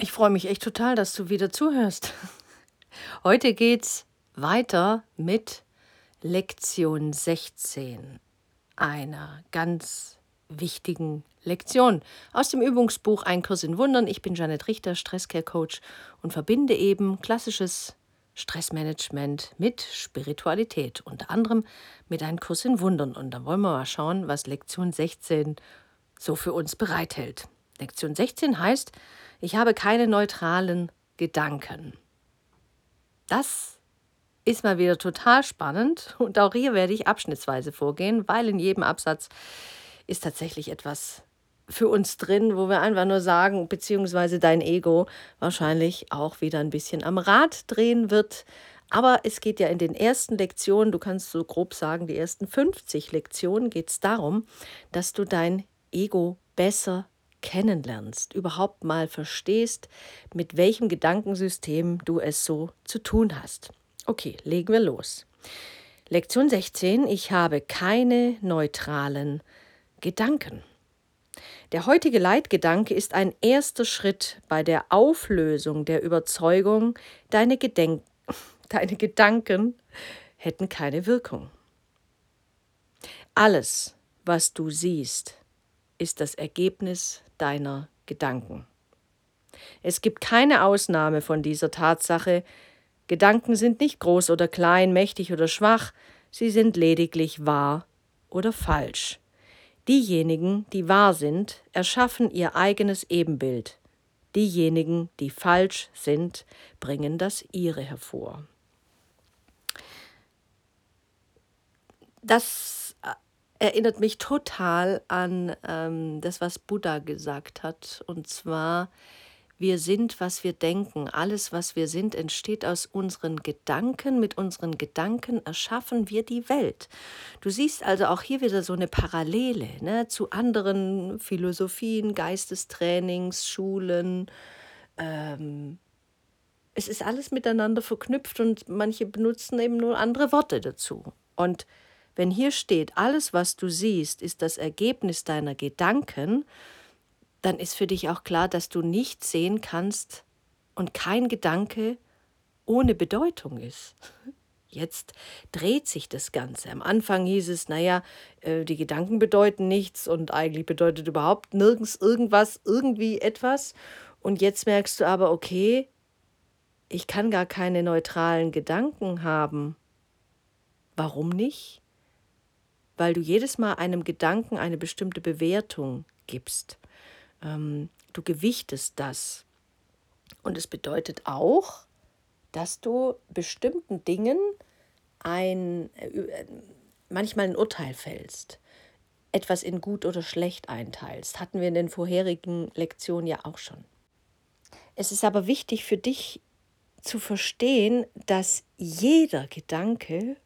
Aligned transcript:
Ich 0.00 0.12
freue 0.12 0.30
mich 0.30 0.46
echt 0.46 0.62
total, 0.62 0.94
dass 0.94 1.12
du 1.12 1.28
wieder 1.28 1.50
zuhörst. 1.50 2.14
Heute 3.24 3.52
geht's 3.52 4.06
weiter 4.36 5.02
mit 5.16 5.64
Lektion 6.22 7.12
16, 7.12 8.20
einer 8.76 9.42
ganz 9.50 10.18
wichtigen 10.48 11.24
Lektion 11.42 12.00
aus 12.32 12.48
dem 12.50 12.62
Übungsbuch 12.62 13.24
Ein 13.24 13.42
Kurs 13.42 13.64
in 13.64 13.76
Wundern. 13.76 14.06
Ich 14.06 14.22
bin 14.22 14.36
Janet 14.36 14.68
Richter, 14.68 14.94
Stresscare 14.94 15.42
Coach 15.42 15.80
und 16.22 16.32
verbinde 16.32 16.76
eben 16.76 17.20
klassisches 17.20 17.96
Stressmanagement 18.34 19.56
mit 19.58 19.82
Spiritualität, 19.82 21.00
unter 21.00 21.28
anderem 21.28 21.64
mit 22.08 22.22
einem 22.22 22.38
Kurs 22.38 22.64
in 22.64 22.78
Wundern. 22.78 23.16
Und 23.16 23.32
da 23.32 23.44
wollen 23.44 23.62
wir 23.62 23.72
mal 23.72 23.84
schauen, 23.84 24.28
was 24.28 24.46
Lektion 24.46 24.92
16 24.92 25.56
so 26.20 26.36
für 26.36 26.52
uns 26.52 26.76
bereithält. 26.76 27.48
Lektion 27.80 28.14
16 28.14 28.60
heißt, 28.60 28.92
ich 29.40 29.56
habe 29.56 29.74
keine 29.74 30.06
neutralen 30.06 30.90
Gedanken. 31.16 31.92
Das 33.28 33.78
ist 34.44 34.64
mal 34.64 34.78
wieder 34.78 34.96
total 34.96 35.42
spannend 35.42 36.16
und 36.18 36.38
auch 36.38 36.52
hier 36.52 36.72
werde 36.72 36.92
ich 36.92 37.06
abschnittsweise 37.06 37.72
vorgehen, 37.72 38.26
weil 38.26 38.48
in 38.48 38.58
jedem 38.58 38.82
Absatz 38.82 39.28
ist 40.06 40.22
tatsächlich 40.22 40.70
etwas 40.70 41.22
für 41.68 41.88
uns 41.88 42.16
drin, 42.16 42.56
wo 42.56 42.68
wir 42.68 42.80
einfach 42.80 43.04
nur 43.04 43.20
sagen, 43.20 43.68
beziehungsweise 43.68 44.38
dein 44.38 44.62
Ego 44.62 45.06
wahrscheinlich 45.38 46.10
auch 46.10 46.40
wieder 46.40 46.60
ein 46.60 46.70
bisschen 46.70 47.04
am 47.04 47.18
Rad 47.18 47.64
drehen 47.66 48.10
wird. 48.10 48.46
Aber 48.90 49.20
es 49.24 49.40
geht 49.40 49.60
ja 49.60 49.68
in 49.68 49.76
den 49.76 49.94
ersten 49.94 50.38
Lektionen, 50.38 50.92
du 50.92 50.98
kannst 50.98 51.30
so 51.30 51.44
grob 51.44 51.74
sagen, 51.74 52.06
die 52.06 52.16
ersten 52.16 52.46
50 52.46 53.12
Lektionen 53.12 53.68
geht 53.68 53.90
es 53.90 54.00
darum, 54.00 54.46
dass 54.92 55.12
du 55.12 55.26
dein 55.26 55.64
Ego 55.92 56.38
besser 56.56 57.06
kennenlernst, 57.42 58.34
überhaupt 58.34 58.84
mal 58.84 59.08
verstehst, 59.08 59.88
mit 60.34 60.56
welchem 60.56 60.88
Gedankensystem 60.88 62.04
du 62.04 62.20
es 62.20 62.44
so 62.44 62.70
zu 62.84 62.98
tun 62.98 63.40
hast. 63.40 63.70
Okay, 64.06 64.36
legen 64.44 64.72
wir 64.72 64.80
los. 64.80 65.26
Lektion 66.08 66.48
16. 66.48 67.06
Ich 67.06 67.32
habe 67.32 67.60
keine 67.60 68.36
neutralen 68.40 69.42
Gedanken. 70.00 70.62
Der 71.72 71.86
heutige 71.86 72.18
Leitgedanke 72.18 72.94
ist 72.94 73.12
ein 73.12 73.34
erster 73.42 73.84
Schritt 73.84 74.40
bei 74.48 74.62
der 74.62 74.86
Auflösung 74.88 75.84
der 75.84 76.02
Überzeugung, 76.02 76.98
deine, 77.30 77.58
Gedenk 77.58 78.02
deine 78.68 78.96
Gedanken 78.96 79.74
hätten 80.36 80.68
keine 80.68 81.06
Wirkung. 81.06 81.50
Alles, 83.34 83.94
was 84.24 84.54
du 84.54 84.70
siehst, 84.70 85.34
ist 85.98 86.20
das 86.20 86.34
Ergebnis 86.34 87.22
deiner 87.38 87.88
Gedanken. 88.06 88.66
Es 89.82 90.00
gibt 90.00 90.20
keine 90.20 90.64
Ausnahme 90.64 91.20
von 91.20 91.42
dieser 91.42 91.70
Tatsache. 91.70 92.44
Gedanken 93.06 93.56
sind 93.56 93.80
nicht 93.80 94.00
groß 94.00 94.30
oder 94.30 94.48
klein, 94.48 94.92
mächtig 94.92 95.32
oder 95.32 95.48
schwach, 95.48 95.92
sie 96.30 96.50
sind 96.50 96.76
lediglich 96.76 97.46
wahr 97.46 97.86
oder 98.28 98.52
falsch. 98.52 99.18
Diejenigen, 99.88 100.66
die 100.72 100.88
wahr 100.88 101.14
sind, 101.14 101.62
erschaffen 101.72 102.30
ihr 102.30 102.54
eigenes 102.54 103.04
Ebenbild. 103.04 103.78
Diejenigen, 104.36 105.08
die 105.18 105.30
falsch 105.30 105.88
sind, 105.94 106.44
bringen 106.78 107.16
das 107.16 107.44
ihre 107.52 107.80
hervor. 107.80 108.44
Das 112.22 112.77
erinnert 113.58 114.00
mich 114.00 114.18
total 114.18 115.02
an 115.08 115.54
ähm, 115.66 116.20
das, 116.20 116.40
was 116.40 116.58
Buddha 116.58 116.98
gesagt 116.98 117.62
hat. 117.62 118.02
Und 118.06 118.28
zwar, 118.28 118.90
wir 119.58 119.78
sind, 119.78 120.20
was 120.20 120.44
wir 120.44 120.52
denken. 120.52 121.08
Alles, 121.08 121.52
was 121.52 121.74
wir 121.74 121.88
sind, 121.88 122.14
entsteht 122.14 122.64
aus 122.64 122.86
unseren 122.86 123.38
Gedanken. 123.38 124.20
Mit 124.20 124.38
unseren 124.38 124.78
Gedanken 124.78 125.44
erschaffen 125.44 126.08
wir 126.08 126.24
die 126.24 126.48
Welt. 126.48 126.88
Du 127.40 127.50
siehst 127.50 127.82
also 127.82 128.06
auch 128.06 128.22
hier 128.22 128.40
wieder 128.40 128.62
so 128.62 128.72
eine 128.72 128.86
Parallele 128.86 129.68
ne, 129.80 130.06
zu 130.06 130.30
anderen 130.30 131.18
Philosophien, 131.18 132.14
Geistestrainings, 132.14 133.48
Schulen. 133.48 134.30
Ähm, 134.96 135.78
es 136.74 136.86
ist 136.86 137.04
alles 137.04 137.32
miteinander 137.32 137.82
verknüpft 137.82 138.38
und 138.38 138.68
manche 138.68 139.04
benutzen 139.04 139.58
eben 139.58 139.78
nur 139.78 139.98
andere 139.98 140.30
Worte 140.30 140.60
dazu. 140.60 141.02
Und 141.34 141.66
wenn 142.18 142.32
hier 142.32 142.50
steht, 142.50 142.98
alles, 142.98 143.32
was 143.32 143.54
du 143.54 143.68
siehst, 143.68 144.22
ist 144.22 144.42
das 144.42 144.58
Ergebnis 144.58 145.22
deiner 145.22 145.54
Gedanken, 145.54 146.44
dann 147.42 147.60
ist 147.60 147.76
für 147.76 147.86
dich 147.86 148.08
auch 148.08 148.24
klar, 148.24 148.48
dass 148.48 148.68
du 148.68 148.82
nicht 148.82 149.22
sehen 149.22 149.60
kannst 149.60 150.24
und 150.74 150.94
kein 150.94 151.28
Gedanke 151.28 151.96
ohne 152.66 152.96
Bedeutung 152.96 153.58
ist. 153.58 153.94
Jetzt 154.68 155.12
dreht 155.52 155.86
sich 155.86 156.08
das 156.08 156.32
Ganze. 156.32 156.70
Am 156.70 156.82
Anfang 156.82 157.24
hieß 157.24 157.50
es, 157.50 157.68
naja, 157.68 158.02
äh, 158.40 158.64
die 158.64 158.76
Gedanken 158.76 159.20
bedeuten 159.20 159.68
nichts 159.68 160.08
und 160.08 160.34
eigentlich 160.34 160.66
bedeutet 160.66 161.06
überhaupt 161.06 161.54
nirgends 161.54 161.94
irgendwas, 161.94 162.60
irgendwie 162.64 163.20
etwas. 163.20 163.74
Und 164.20 164.42
jetzt 164.42 164.66
merkst 164.66 164.98
du 164.98 165.06
aber, 165.06 165.30
okay, 165.30 165.88
ich 166.88 167.06
kann 167.06 167.30
gar 167.30 167.46
keine 167.46 167.84
neutralen 167.84 168.50
Gedanken 168.50 169.22
haben. 169.22 169.76
Warum 170.96 171.28
nicht? 171.28 171.80
Weil 172.98 173.14
du 173.14 173.20
jedes 173.20 173.58
Mal 173.58 173.74
einem 173.74 174.04
Gedanken 174.04 174.58
eine 174.58 174.76
bestimmte 174.76 175.20
Bewertung 175.20 176.04
gibst. 176.26 176.78
Ähm, 177.42 177.88
du 178.12 178.22
gewichtest 178.22 178.94
das. 178.96 179.44
Und 180.42 180.58
es 180.58 180.66
bedeutet 180.66 181.22
auch, 181.24 181.86
dass 182.52 182.80
du 182.80 183.14
bestimmten 183.30 184.04
Dingen 184.04 184.38
ein, 185.20 185.90
äh, 185.96 186.44
manchmal 187.08 187.46
ein 187.46 187.56
Urteil 187.56 187.94
fällst, 187.94 188.58
etwas 189.32 189.62
in 189.62 189.80
gut 189.80 190.04
oder 190.04 190.22
schlecht 190.22 190.68
einteilst. 190.68 191.40
Hatten 191.40 191.60
wir 191.60 191.68
in 191.68 191.74
den 191.74 191.88
vorherigen 191.88 192.70
Lektionen 192.74 193.26
ja 193.26 193.40
auch 193.44 193.58
schon. 193.58 193.84
Es 194.94 195.12
ist 195.12 195.24
aber 195.24 195.46
wichtig 195.46 195.84
für 195.84 195.96
dich 195.96 196.40
zu 197.02 197.18
verstehen, 197.18 198.06
dass 198.26 198.64
jeder 198.76 199.46
Gedanke 199.46 200.36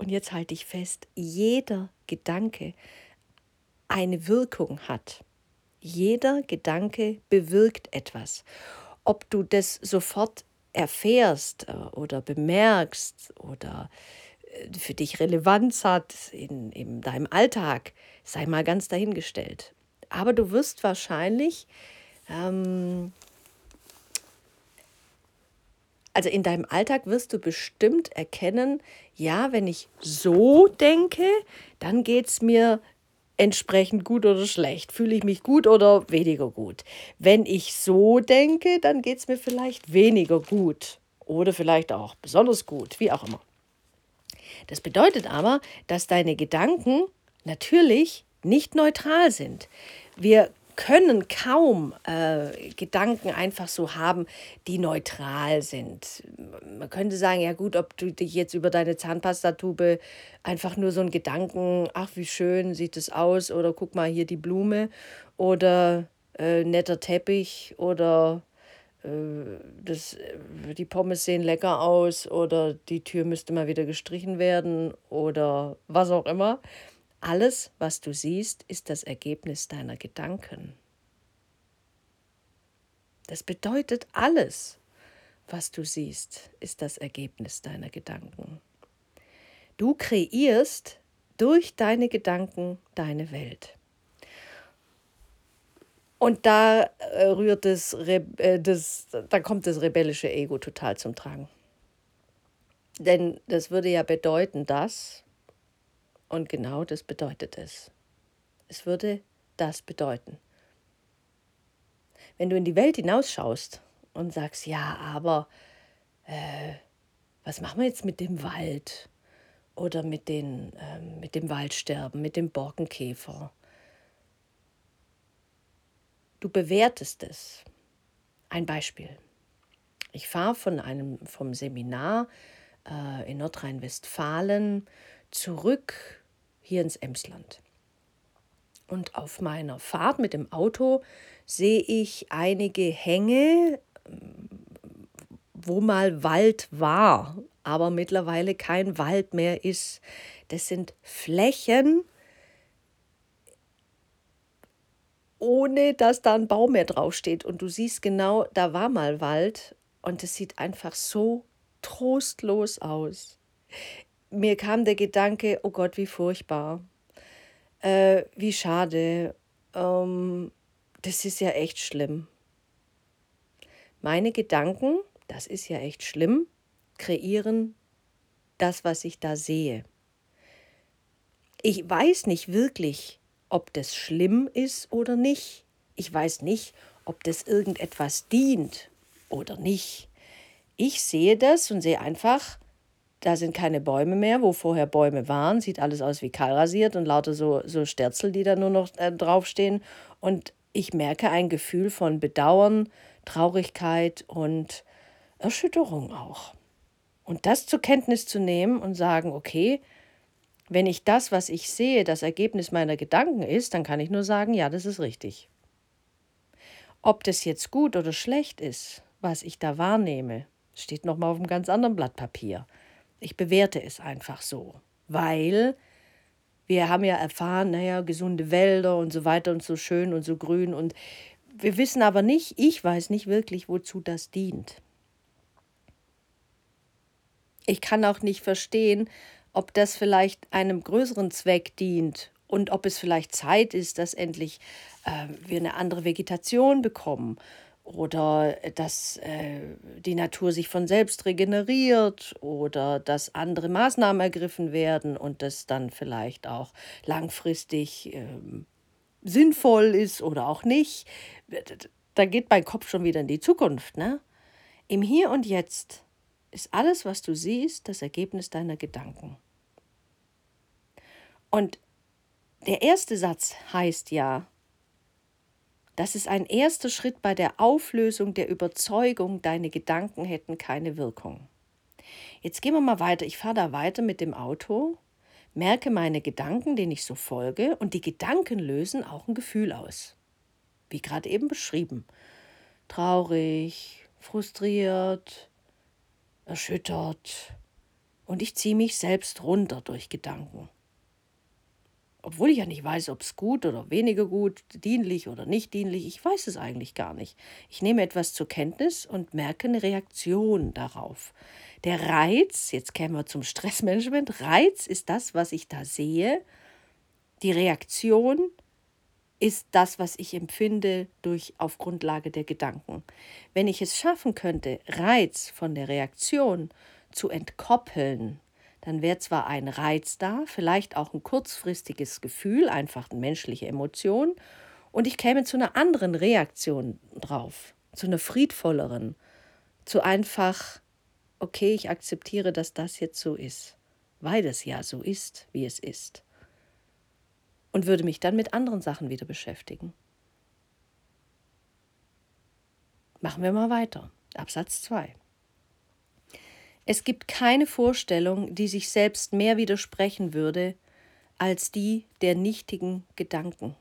und 0.00 0.08
jetzt 0.08 0.32
halte 0.32 0.54
ich 0.54 0.64
fest, 0.64 1.08
jeder 1.14 1.90
Gedanke 2.06 2.72
eine 3.86 4.28
Wirkung 4.28 4.80
hat. 4.88 5.22
Jeder 5.80 6.42
Gedanke 6.42 7.20
bewirkt 7.28 7.94
etwas. 7.94 8.44
Ob 9.04 9.28
du 9.28 9.42
das 9.42 9.74
sofort 9.82 10.44
erfährst 10.72 11.68
äh, 11.68 11.72
oder 11.72 12.22
bemerkst 12.22 13.34
oder 13.38 13.90
äh, 14.52 14.72
für 14.78 14.94
dich 14.94 15.20
Relevanz 15.20 15.84
hat 15.84 16.14
in, 16.32 16.72
in 16.72 17.02
deinem 17.02 17.26
Alltag, 17.30 17.92
sei 18.24 18.46
mal 18.46 18.64
ganz 18.64 18.88
dahingestellt. 18.88 19.74
Aber 20.08 20.32
du 20.32 20.50
wirst 20.50 20.82
wahrscheinlich 20.82 21.66
ähm, 22.30 23.12
also 26.12 26.28
in 26.28 26.42
deinem 26.42 26.66
Alltag 26.68 27.06
wirst 27.06 27.32
du 27.32 27.38
bestimmt 27.38 28.10
erkennen, 28.16 28.82
ja, 29.16 29.52
wenn 29.52 29.66
ich 29.66 29.88
so 30.00 30.66
denke, 30.68 31.26
dann 31.78 32.04
geht 32.04 32.26
es 32.26 32.42
mir 32.42 32.80
entsprechend 33.36 34.04
gut 34.04 34.26
oder 34.26 34.46
schlecht. 34.46 34.92
Fühle 34.92 35.14
ich 35.14 35.24
mich 35.24 35.42
gut 35.42 35.66
oder 35.66 36.10
weniger 36.10 36.50
gut. 36.50 36.84
Wenn 37.18 37.46
ich 37.46 37.74
so 37.74 38.20
denke, 38.20 38.80
dann 38.80 39.02
geht 39.02 39.18
es 39.18 39.28
mir 39.28 39.38
vielleicht 39.38 39.92
weniger 39.92 40.40
gut 40.40 40.98
oder 41.24 41.52
vielleicht 41.52 41.92
auch 41.92 42.14
besonders 42.16 42.66
gut, 42.66 43.00
wie 43.00 43.10
auch 43.10 43.26
immer. 43.26 43.40
Das 44.66 44.80
bedeutet 44.80 45.30
aber, 45.30 45.60
dass 45.86 46.06
deine 46.06 46.36
Gedanken 46.36 47.04
natürlich 47.44 48.24
nicht 48.42 48.74
neutral 48.74 49.30
sind. 49.30 49.68
Wir 50.16 50.50
können 50.76 51.28
kaum 51.28 51.94
äh, 52.04 52.70
Gedanken 52.76 53.30
einfach 53.30 53.68
so 53.68 53.94
haben, 53.94 54.26
die 54.66 54.78
neutral 54.78 55.62
sind. 55.62 56.22
Man 56.78 56.88
könnte 56.90 57.16
sagen, 57.16 57.40
ja 57.40 57.52
gut, 57.52 57.76
ob 57.76 57.96
du 57.96 58.12
dich 58.12 58.34
jetzt 58.34 58.54
über 58.54 58.70
deine 58.70 58.96
Zahnpastatube 58.96 59.98
einfach 60.42 60.76
nur 60.76 60.92
so 60.92 61.00
einen 61.00 61.10
Gedanken, 61.10 61.88
ach 61.94 62.10
wie 62.14 62.26
schön 62.26 62.74
sieht 62.74 62.96
es 62.96 63.10
aus, 63.10 63.50
oder 63.50 63.72
guck 63.72 63.94
mal 63.94 64.08
hier 64.08 64.24
die 64.24 64.36
Blume, 64.36 64.88
oder 65.36 66.06
äh, 66.38 66.64
netter 66.64 67.00
Teppich, 67.00 67.74
oder 67.76 68.42
äh, 69.02 69.08
das, 69.84 70.14
äh, 70.14 70.74
die 70.74 70.84
Pommes 70.84 71.24
sehen 71.24 71.42
lecker 71.42 71.80
aus, 71.82 72.26
oder 72.30 72.74
die 72.74 73.04
Tür 73.04 73.24
müsste 73.24 73.52
mal 73.52 73.66
wieder 73.66 73.84
gestrichen 73.84 74.38
werden, 74.38 74.94
oder 75.08 75.76
was 75.88 76.10
auch 76.10 76.26
immer. 76.26 76.60
Alles, 77.20 77.70
was 77.78 78.00
du 78.00 78.14
siehst, 78.14 78.64
ist 78.68 78.88
das 78.88 79.02
Ergebnis 79.02 79.68
deiner 79.68 79.96
Gedanken. 79.96 80.74
Das 83.26 83.42
bedeutet 83.42 84.06
alles, 84.12 84.78
was 85.48 85.70
du 85.70 85.84
siehst, 85.84 86.50
ist 86.60 86.82
das 86.82 86.96
Ergebnis 86.96 87.60
deiner 87.62 87.90
Gedanken. 87.90 88.60
Du 89.76 89.94
kreierst 89.94 90.98
durch 91.36 91.74
deine 91.74 92.08
Gedanken 92.08 92.78
deine 92.94 93.30
Welt. 93.30 93.76
Und 96.18 96.44
da 96.44 96.82
äh, 96.82 97.24
rührt 97.26 97.64
das, 97.64 97.94
äh, 97.94 98.60
das, 98.60 99.06
da 99.28 99.40
kommt 99.40 99.66
das 99.66 99.80
rebellische 99.80 100.30
Ego 100.30 100.58
total 100.58 100.96
zum 100.98 101.14
Tragen. 101.14 101.48
Denn 102.98 103.40
das 103.48 103.70
würde 103.70 103.88
ja 103.88 104.02
bedeuten, 104.02 104.66
dass, 104.66 105.24
und 106.30 106.48
genau 106.48 106.84
das 106.84 107.02
bedeutet 107.02 107.58
es. 107.58 107.90
Es 108.68 108.86
würde 108.86 109.20
das 109.58 109.82
bedeuten. 109.82 110.38
Wenn 112.38 112.48
du 112.48 112.56
in 112.56 112.64
die 112.64 112.76
Welt 112.76 112.96
hinausschaust 112.96 113.82
und 114.14 114.32
sagst, 114.32 114.66
ja, 114.66 114.96
aber 114.96 115.48
äh, 116.24 116.74
was 117.44 117.60
machen 117.60 117.80
wir 117.80 117.86
jetzt 117.86 118.04
mit 118.04 118.20
dem 118.20 118.42
Wald 118.42 119.10
oder 119.74 120.02
mit, 120.02 120.28
den, 120.28 120.72
äh, 120.74 121.00
mit 121.00 121.34
dem 121.34 121.50
Waldsterben, 121.50 122.22
mit 122.22 122.36
dem 122.36 122.50
Borkenkäfer? 122.50 123.52
Du 126.38 126.48
bewertest 126.48 127.24
es. 127.24 127.64
Ein 128.48 128.66
Beispiel. 128.66 129.18
Ich 130.12 130.28
fahre 130.28 130.54
von 130.54 130.80
einem 130.80 131.18
vom 131.26 131.54
Seminar 131.54 132.28
äh, 132.88 133.30
in 133.30 133.38
Nordrhein-Westfalen 133.38 134.86
zurück 135.30 136.19
hier 136.70 136.82
ins 136.82 136.94
Emsland. 136.96 137.60
Und 138.86 139.16
auf 139.16 139.40
meiner 139.40 139.80
Fahrt 139.80 140.20
mit 140.20 140.32
dem 140.32 140.50
Auto 140.52 141.02
sehe 141.44 141.80
ich 141.80 142.26
einige 142.30 142.82
Hänge, 142.82 143.80
wo 145.52 145.80
mal 145.80 146.22
Wald 146.22 146.68
war, 146.70 147.36
aber 147.64 147.90
mittlerweile 147.90 148.54
kein 148.54 148.98
Wald 148.98 149.34
mehr 149.34 149.64
ist. 149.64 150.00
Das 150.48 150.68
sind 150.68 150.94
Flächen, 151.02 152.04
ohne 155.40 155.94
dass 155.94 156.22
da 156.22 156.36
ein 156.36 156.46
Baum 156.46 156.72
mehr 156.72 156.84
draufsteht. 156.84 157.44
Und 157.44 157.62
du 157.62 157.68
siehst 157.68 158.00
genau, 158.00 158.46
da 158.54 158.72
war 158.72 158.88
mal 158.88 159.20
Wald 159.20 159.74
und 160.02 160.22
es 160.22 160.36
sieht 160.36 160.60
einfach 160.60 160.94
so 160.94 161.44
trostlos 161.82 162.78
aus. 162.78 163.38
Mir 164.30 164.56
kam 164.56 164.84
der 164.84 164.94
Gedanke, 164.94 165.58
oh 165.64 165.70
Gott, 165.70 165.96
wie 165.96 166.06
furchtbar, 166.06 166.84
äh, 167.80 168.24
wie 168.36 168.52
schade, 168.52 169.34
ähm, 169.74 170.52
das 171.02 171.24
ist 171.24 171.40
ja 171.40 171.50
echt 171.50 171.78
schlimm. 171.78 172.28
Meine 174.02 174.32
Gedanken, 174.32 175.00
das 175.26 175.46
ist 175.46 175.68
ja 175.68 175.78
echt 175.78 176.02
schlimm, 176.02 176.46
kreieren 176.96 177.74
das, 178.58 178.84
was 178.84 179.04
ich 179.04 179.18
da 179.18 179.36
sehe. 179.36 179.84
Ich 181.62 181.88
weiß 181.88 182.26
nicht 182.26 182.52
wirklich, 182.52 183.18
ob 183.48 183.72
das 183.72 183.94
schlimm 183.96 184.48
ist 184.52 184.92
oder 184.92 185.16
nicht. 185.16 185.64
Ich 185.96 186.12
weiß 186.12 186.42
nicht, 186.42 186.74
ob 187.04 187.24
das 187.24 187.42
irgendetwas 187.42 188.28
dient 188.28 188.90
oder 189.28 189.56
nicht. 189.56 190.08
Ich 190.76 191.02
sehe 191.02 191.36
das 191.36 191.70
und 191.70 191.82
sehe 191.82 192.00
einfach, 192.00 192.58
da 193.20 193.36
sind 193.36 193.54
keine 193.54 193.80
Bäume 193.80 194.16
mehr, 194.16 194.42
wo 194.42 194.52
vorher 194.52 194.86
Bäume 194.86 195.28
waren. 195.28 195.60
Sieht 195.60 195.78
alles 195.78 196.02
aus 196.02 196.22
wie 196.22 196.30
kahlrasiert 196.30 196.96
und 196.96 197.04
lauter 197.04 197.34
so, 197.34 197.62
so 197.66 197.84
Sterzel, 197.84 198.32
die 198.32 198.42
da 198.42 198.56
nur 198.56 198.70
noch 198.70 198.88
äh, 198.96 199.12
draufstehen. 199.12 199.82
Und 200.20 200.52
ich 200.72 200.94
merke 200.94 201.30
ein 201.30 201.48
Gefühl 201.48 201.90
von 201.90 202.20
Bedauern, 202.20 202.88
Traurigkeit 203.24 204.24
und 204.26 204.84
Erschütterung 205.38 206.12
auch. 206.12 206.54
Und 207.24 207.46
das 207.46 207.66
zur 207.66 207.80
Kenntnis 207.80 208.26
zu 208.26 208.40
nehmen 208.40 208.80
und 208.80 208.94
sagen, 208.94 209.32
okay, 209.32 209.80
wenn 210.68 210.86
ich 210.86 211.04
das, 211.04 211.32
was 211.32 211.48
ich 211.48 211.70
sehe, 211.70 212.04
das 212.04 212.22
Ergebnis 212.22 212.72
meiner 212.72 212.96
Gedanken 212.96 213.42
ist, 213.42 213.74
dann 213.74 213.82
kann 213.82 214.00
ich 214.00 214.10
nur 214.10 214.24
sagen, 214.24 214.54
ja, 214.54 214.70
das 214.70 214.86
ist 214.86 215.00
richtig. 215.00 215.48
Ob 217.02 217.24
das 217.24 217.44
jetzt 217.44 217.70
gut 217.70 217.96
oder 217.96 218.12
schlecht 218.12 218.60
ist, 218.60 219.02
was 219.20 219.42
ich 219.42 219.58
da 219.58 219.78
wahrnehme, 219.78 220.46
Steht 220.80 221.04
nochmal 221.04 221.30
auf 221.30 221.36
einem 221.36 221.46
ganz 221.46 221.68
anderen 221.68 221.96
Blatt 221.96 222.16
Papier. 222.16 222.66
Ich 223.20 223.36
bewerte 223.36 223.82
es 223.82 224.00
einfach 224.00 224.42
so, 224.42 224.74
weil 225.08 225.76
wir 226.66 226.88
haben 226.88 227.04
ja 227.04 227.16
erfahren, 227.16 227.70
naja, 227.70 228.00
gesunde 228.00 228.50
Wälder 228.50 228.96
und 228.96 229.12
so 229.12 229.24
weiter 229.24 229.52
und 229.52 229.62
so 229.62 229.76
schön 229.76 230.14
und 230.14 230.22
so 230.22 230.36
grün 230.36 230.72
und 230.72 230.94
wir 231.52 231.76
wissen 231.76 232.02
aber 232.02 232.22
nicht, 232.22 232.54
ich 232.58 232.82
weiß 232.82 233.10
nicht 233.10 233.26
wirklich, 233.26 233.68
wozu 233.68 234.00
das 234.00 234.30
dient. 234.30 234.80
Ich 237.66 237.80
kann 237.80 238.04
auch 238.04 238.22
nicht 238.22 238.40
verstehen, 238.40 239.10
ob 239.52 239.74
das 239.74 239.96
vielleicht 239.96 240.46
einem 240.52 240.82
größeren 240.82 241.30
Zweck 241.30 241.76
dient 241.76 242.30
und 242.46 242.70
ob 242.70 242.86
es 242.86 242.98
vielleicht 242.98 243.34
Zeit 243.34 243.74
ist, 243.74 243.98
dass 243.98 244.14
endlich 244.14 244.60
äh, 245.04 245.26
wir 245.46 245.58
eine 245.58 245.74
andere 245.74 246.04
Vegetation 246.04 246.82
bekommen 246.82 247.36
oder 247.94 248.56
dass 248.74 249.16
äh, 249.18 249.60
die 249.98 250.14
Natur 250.14 250.52
sich 250.52 250.68
von 250.68 250.86
selbst 250.86 251.26
regeneriert 251.26 252.34
oder 252.40 253.00
dass 253.00 253.34
andere 253.34 253.68
Maßnahmen 253.68 254.20
ergriffen 254.20 254.72
werden 254.72 255.16
und 255.16 255.42
das 255.42 255.66
dann 255.66 255.90
vielleicht 255.90 256.46
auch 256.46 256.72
langfristig 257.04 258.14
äh, 258.14 258.26
sinnvoll 259.22 259.94
ist 259.94 260.22
oder 260.22 260.48
auch 260.48 260.64
nicht. 260.64 261.06
Da 262.14 262.24
geht 262.24 262.50
mein 262.50 262.64
Kopf 262.64 262.88
schon 262.88 263.04
wieder 263.04 263.20
in 263.20 263.28
die 263.28 263.40
Zukunft. 263.40 263.96
Ne? 263.96 264.20
Im 264.88 265.02
Hier 265.02 265.30
und 265.30 265.46
Jetzt 265.46 266.04
ist 266.50 266.72
alles, 266.72 267.04
was 267.04 267.22
du 267.22 267.34
siehst, 267.34 267.88
das 267.88 268.02
Ergebnis 268.02 268.50
deiner 268.50 268.76
Gedanken. 268.76 269.36
Und 271.50 271.78
der 272.66 272.82
erste 272.82 273.16
Satz 273.16 273.54
heißt 273.72 274.10
ja, 274.10 274.46
das 276.00 276.14
ist 276.14 276.28
ein 276.28 276.46
erster 276.46 276.88
Schritt 276.88 277.20
bei 277.20 277.34
der 277.34 277.60
Auflösung 277.60 278.32
der 278.32 278.48
Überzeugung, 278.48 279.42
deine 279.42 279.68
Gedanken 279.68 280.24
hätten 280.24 280.56
keine 280.56 280.96
Wirkung. 280.96 281.46
Jetzt 282.40 282.62
gehen 282.62 282.72
wir 282.72 282.80
mal 282.80 283.00
weiter. 283.00 283.26
Ich 283.26 283.36
fahre 283.36 283.52
da 283.52 283.72
weiter 283.72 284.00
mit 284.00 284.22
dem 284.22 284.32
Auto, 284.32 284.96
merke 285.52 285.90
meine 285.90 286.22
Gedanken, 286.22 286.74
denen 286.74 286.92
ich 286.92 287.04
so 287.04 287.14
folge, 287.14 287.76
und 287.76 287.92
die 287.92 288.00
Gedanken 288.00 288.58
lösen 288.58 289.04
auch 289.04 289.28
ein 289.28 289.34
Gefühl 289.34 289.74
aus. 289.74 290.16
Wie 290.88 291.02
gerade 291.02 291.28
eben 291.28 291.48
beschrieben. 291.48 292.06
Traurig, 292.88 294.08
frustriert, 294.20 295.50
erschüttert. 296.46 297.52
Und 298.24 298.40
ich 298.40 298.54
ziehe 298.54 298.74
mich 298.74 298.96
selbst 298.96 299.42
runter 299.42 299.82
durch 299.82 300.08
Gedanken 300.08 300.70
obwohl 302.22 302.50
ich 302.50 302.58
ja 302.58 302.66
nicht 302.66 302.84
weiß, 302.84 303.08
ob 303.08 303.22
es 303.22 303.36
gut 303.36 303.66
oder 303.66 303.90
weniger 303.90 304.26
gut, 304.26 304.62
dienlich 304.72 305.28
oder 305.28 305.46
nicht 305.46 305.74
dienlich, 305.74 306.06
ich 306.06 306.24
weiß 306.24 306.46
es 306.46 306.56
eigentlich 306.56 306.94
gar 306.94 307.14
nicht. 307.14 307.36
Ich 307.68 307.82
nehme 307.82 308.02
etwas 308.02 308.32
zur 308.32 308.48
Kenntnis 308.48 309.06
und 309.06 309.34
merke 309.34 309.68
eine 309.68 309.82
Reaktion 309.82 310.74
darauf. 310.74 311.32
Der 311.84 312.08
Reiz, 312.08 312.72
jetzt 312.72 312.94
kämen 312.94 313.14
wir 313.14 313.26
zum 313.26 313.42
Stressmanagement, 313.42 314.40
Reiz 314.40 314.86
ist 314.86 315.08
das, 315.08 315.34
was 315.34 315.52
ich 315.52 315.68
da 315.68 315.84
sehe. 315.84 316.42
Die 317.42 317.52
Reaktion 317.52 318.50
ist 319.38 319.68
das, 319.70 319.98
was 319.98 320.14
ich 320.18 320.34
empfinde 320.34 321.06
durch 321.22 321.54
auf 321.56 321.78
Grundlage 321.78 322.30
der 322.30 322.44
Gedanken. 322.44 323.02
Wenn 323.54 323.68
ich 323.68 323.80
es 323.80 323.96
schaffen 323.96 324.34
könnte, 324.34 324.78
Reiz 324.86 325.48
von 325.48 325.74
der 325.74 325.88
Reaktion 325.88 326.68
zu 327.10 327.30
entkoppeln, 327.30 328.38
dann 328.82 329.02
wäre 329.02 329.18
zwar 329.18 329.46
ein 329.46 329.68
Reiz 329.68 330.18
da, 330.18 330.44
vielleicht 330.46 330.96
auch 330.96 331.12
ein 331.12 331.22
kurzfristiges 331.22 332.20
Gefühl, 332.20 332.68
einfach 332.68 333.10
eine 333.10 333.20
menschliche 333.20 333.66
Emotion, 333.66 334.34
und 334.92 335.06
ich 335.06 335.16
käme 335.16 335.44
zu 335.44 335.56
einer 335.56 335.76
anderen 335.76 336.14
Reaktion 336.14 336.98
drauf, 337.14 337.74
zu 337.94 338.06
einer 338.06 338.18
friedvolleren, 338.18 339.14
zu 339.84 340.02
einfach, 340.02 340.80
okay, 341.38 341.74
ich 341.74 341.90
akzeptiere, 341.90 342.52
dass 342.52 342.74
das 342.74 343.00
jetzt 343.00 343.20
so 343.20 343.34
ist, 343.34 343.76
weil 344.20 344.44
es 344.46 344.64
ja 344.64 344.82
so 344.82 345.00
ist, 345.00 345.46
wie 345.52 345.64
es 345.64 345.78
ist. 345.78 346.24
Und 347.72 347.86
würde 347.86 348.02
mich 348.02 348.18
dann 348.18 348.34
mit 348.34 348.52
anderen 348.52 348.80
Sachen 348.80 349.10
wieder 349.10 349.26
beschäftigen. 349.26 349.92
Machen 353.20 353.42
wir 353.42 353.52
mal 353.52 353.70
weiter. 353.70 354.10
Absatz 354.34 354.82
2. 354.82 355.14
Es 356.90 357.04
gibt 357.04 357.28
keine 357.28 357.68
Vorstellung, 357.68 358.52
die 358.52 358.66
sich 358.66 358.88
selbst 358.88 359.32
mehr 359.32 359.56
widersprechen 359.56 360.34
würde 360.34 360.74
als 361.38 361.70
die 361.70 362.04
der 362.20 362.34
nichtigen 362.34 363.06
Gedanken. 363.14 363.76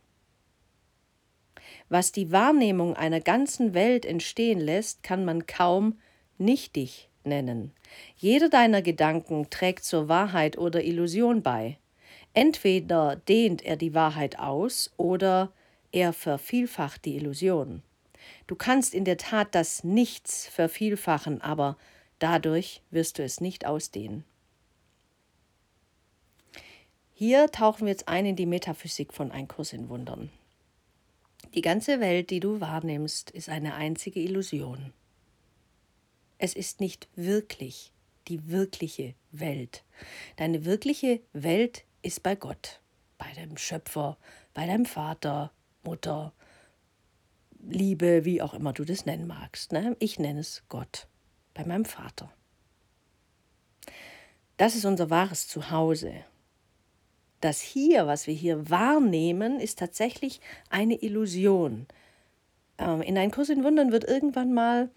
Was 1.89 2.11
die 2.11 2.31
Wahrnehmung 2.31 2.95
einer 2.95 3.19
ganzen 3.19 3.73
Welt 3.73 4.05
entstehen 4.05 4.59
lässt, 4.59 5.01
kann 5.01 5.25
man 5.25 5.47
kaum 5.47 5.97
nichtig 6.37 7.09
nennen. 7.23 7.71
Jeder 8.15 8.47
deiner 8.47 8.83
Gedanken 8.83 9.49
trägt 9.49 9.85
zur 9.85 10.07
Wahrheit 10.07 10.59
oder 10.59 10.83
Illusion 10.83 11.41
bei. 11.41 11.79
Entweder 12.35 13.15
dehnt 13.15 13.65
er 13.65 13.75
die 13.75 13.95
Wahrheit 13.95 14.37
aus 14.37 14.91
oder 14.97 15.51
er 15.91 16.13
vervielfacht 16.13 17.05
die 17.05 17.15
Illusion. 17.15 17.81
Du 18.45 18.55
kannst 18.55 18.93
in 18.93 19.03
der 19.03 19.17
Tat 19.17 19.55
das 19.55 19.83
Nichts 19.83 20.45
vervielfachen, 20.45 21.41
aber 21.41 21.75
Dadurch 22.19 22.81
wirst 22.91 23.17
du 23.17 23.23
es 23.23 23.41
nicht 23.41 23.65
ausdehnen. 23.65 24.23
Hier 27.13 27.51
tauchen 27.51 27.85
wir 27.85 27.91
jetzt 27.91 28.07
ein 28.07 28.25
in 28.25 28.35
die 28.35 28.45
Metaphysik 28.45 29.13
von 29.13 29.31
Ein 29.31 29.47
Kurs 29.47 29.73
in 29.73 29.89
Wundern. 29.89 30.29
Die 31.53 31.61
ganze 31.61 31.99
Welt, 31.99 32.29
die 32.29 32.39
du 32.39 32.61
wahrnimmst, 32.61 33.31
ist 33.31 33.49
eine 33.49 33.73
einzige 33.73 34.19
Illusion. 34.19 34.93
Es 36.38 36.53
ist 36.53 36.79
nicht 36.79 37.07
wirklich 37.15 37.91
die 38.27 38.49
wirkliche 38.49 39.15
Welt. 39.31 39.83
Deine 40.38 40.63
wirkliche 40.63 41.19
Welt 41.33 41.83
ist 42.01 42.23
bei 42.23 42.35
Gott, 42.35 42.79
bei 43.17 43.31
deinem 43.33 43.57
Schöpfer, 43.57 44.17
bei 44.53 44.65
deinem 44.65 44.85
Vater, 44.85 45.51
Mutter, 45.83 46.33
Liebe, 47.61 48.23
wie 48.23 48.41
auch 48.41 48.53
immer 48.53 48.71
du 48.71 48.85
das 48.85 49.05
nennen 49.05 49.27
magst. 49.27 49.73
Ne? 49.73 49.97
Ich 49.99 50.19
nenne 50.19 50.39
es 50.39 50.63
Gott, 50.69 51.07
bei 51.59 51.65
meinem 51.65 51.83
Vater. 51.83 52.31
Das 54.55 54.75
ist 54.75 54.85
unser 54.85 55.09
wahres 55.09 55.49
Zuhause. 55.49 56.13
Das 57.41 57.59
hier, 57.59 58.07
was 58.07 58.27
wir 58.27 58.33
hier 58.33 58.69
wahrnehmen, 58.69 59.59
ist 59.59 59.77
tatsächlich 59.77 60.39
eine 60.69 61.01
Illusion. 61.01 61.85
Ähm, 62.77 63.01
in 63.01 63.17
einem 63.17 63.31
Kurs 63.31 63.49
in 63.49 63.65
Wundern 63.65 63.91
wird 63.91 64.05
irgendwann 64.05 64.53
mal 64.53 64.89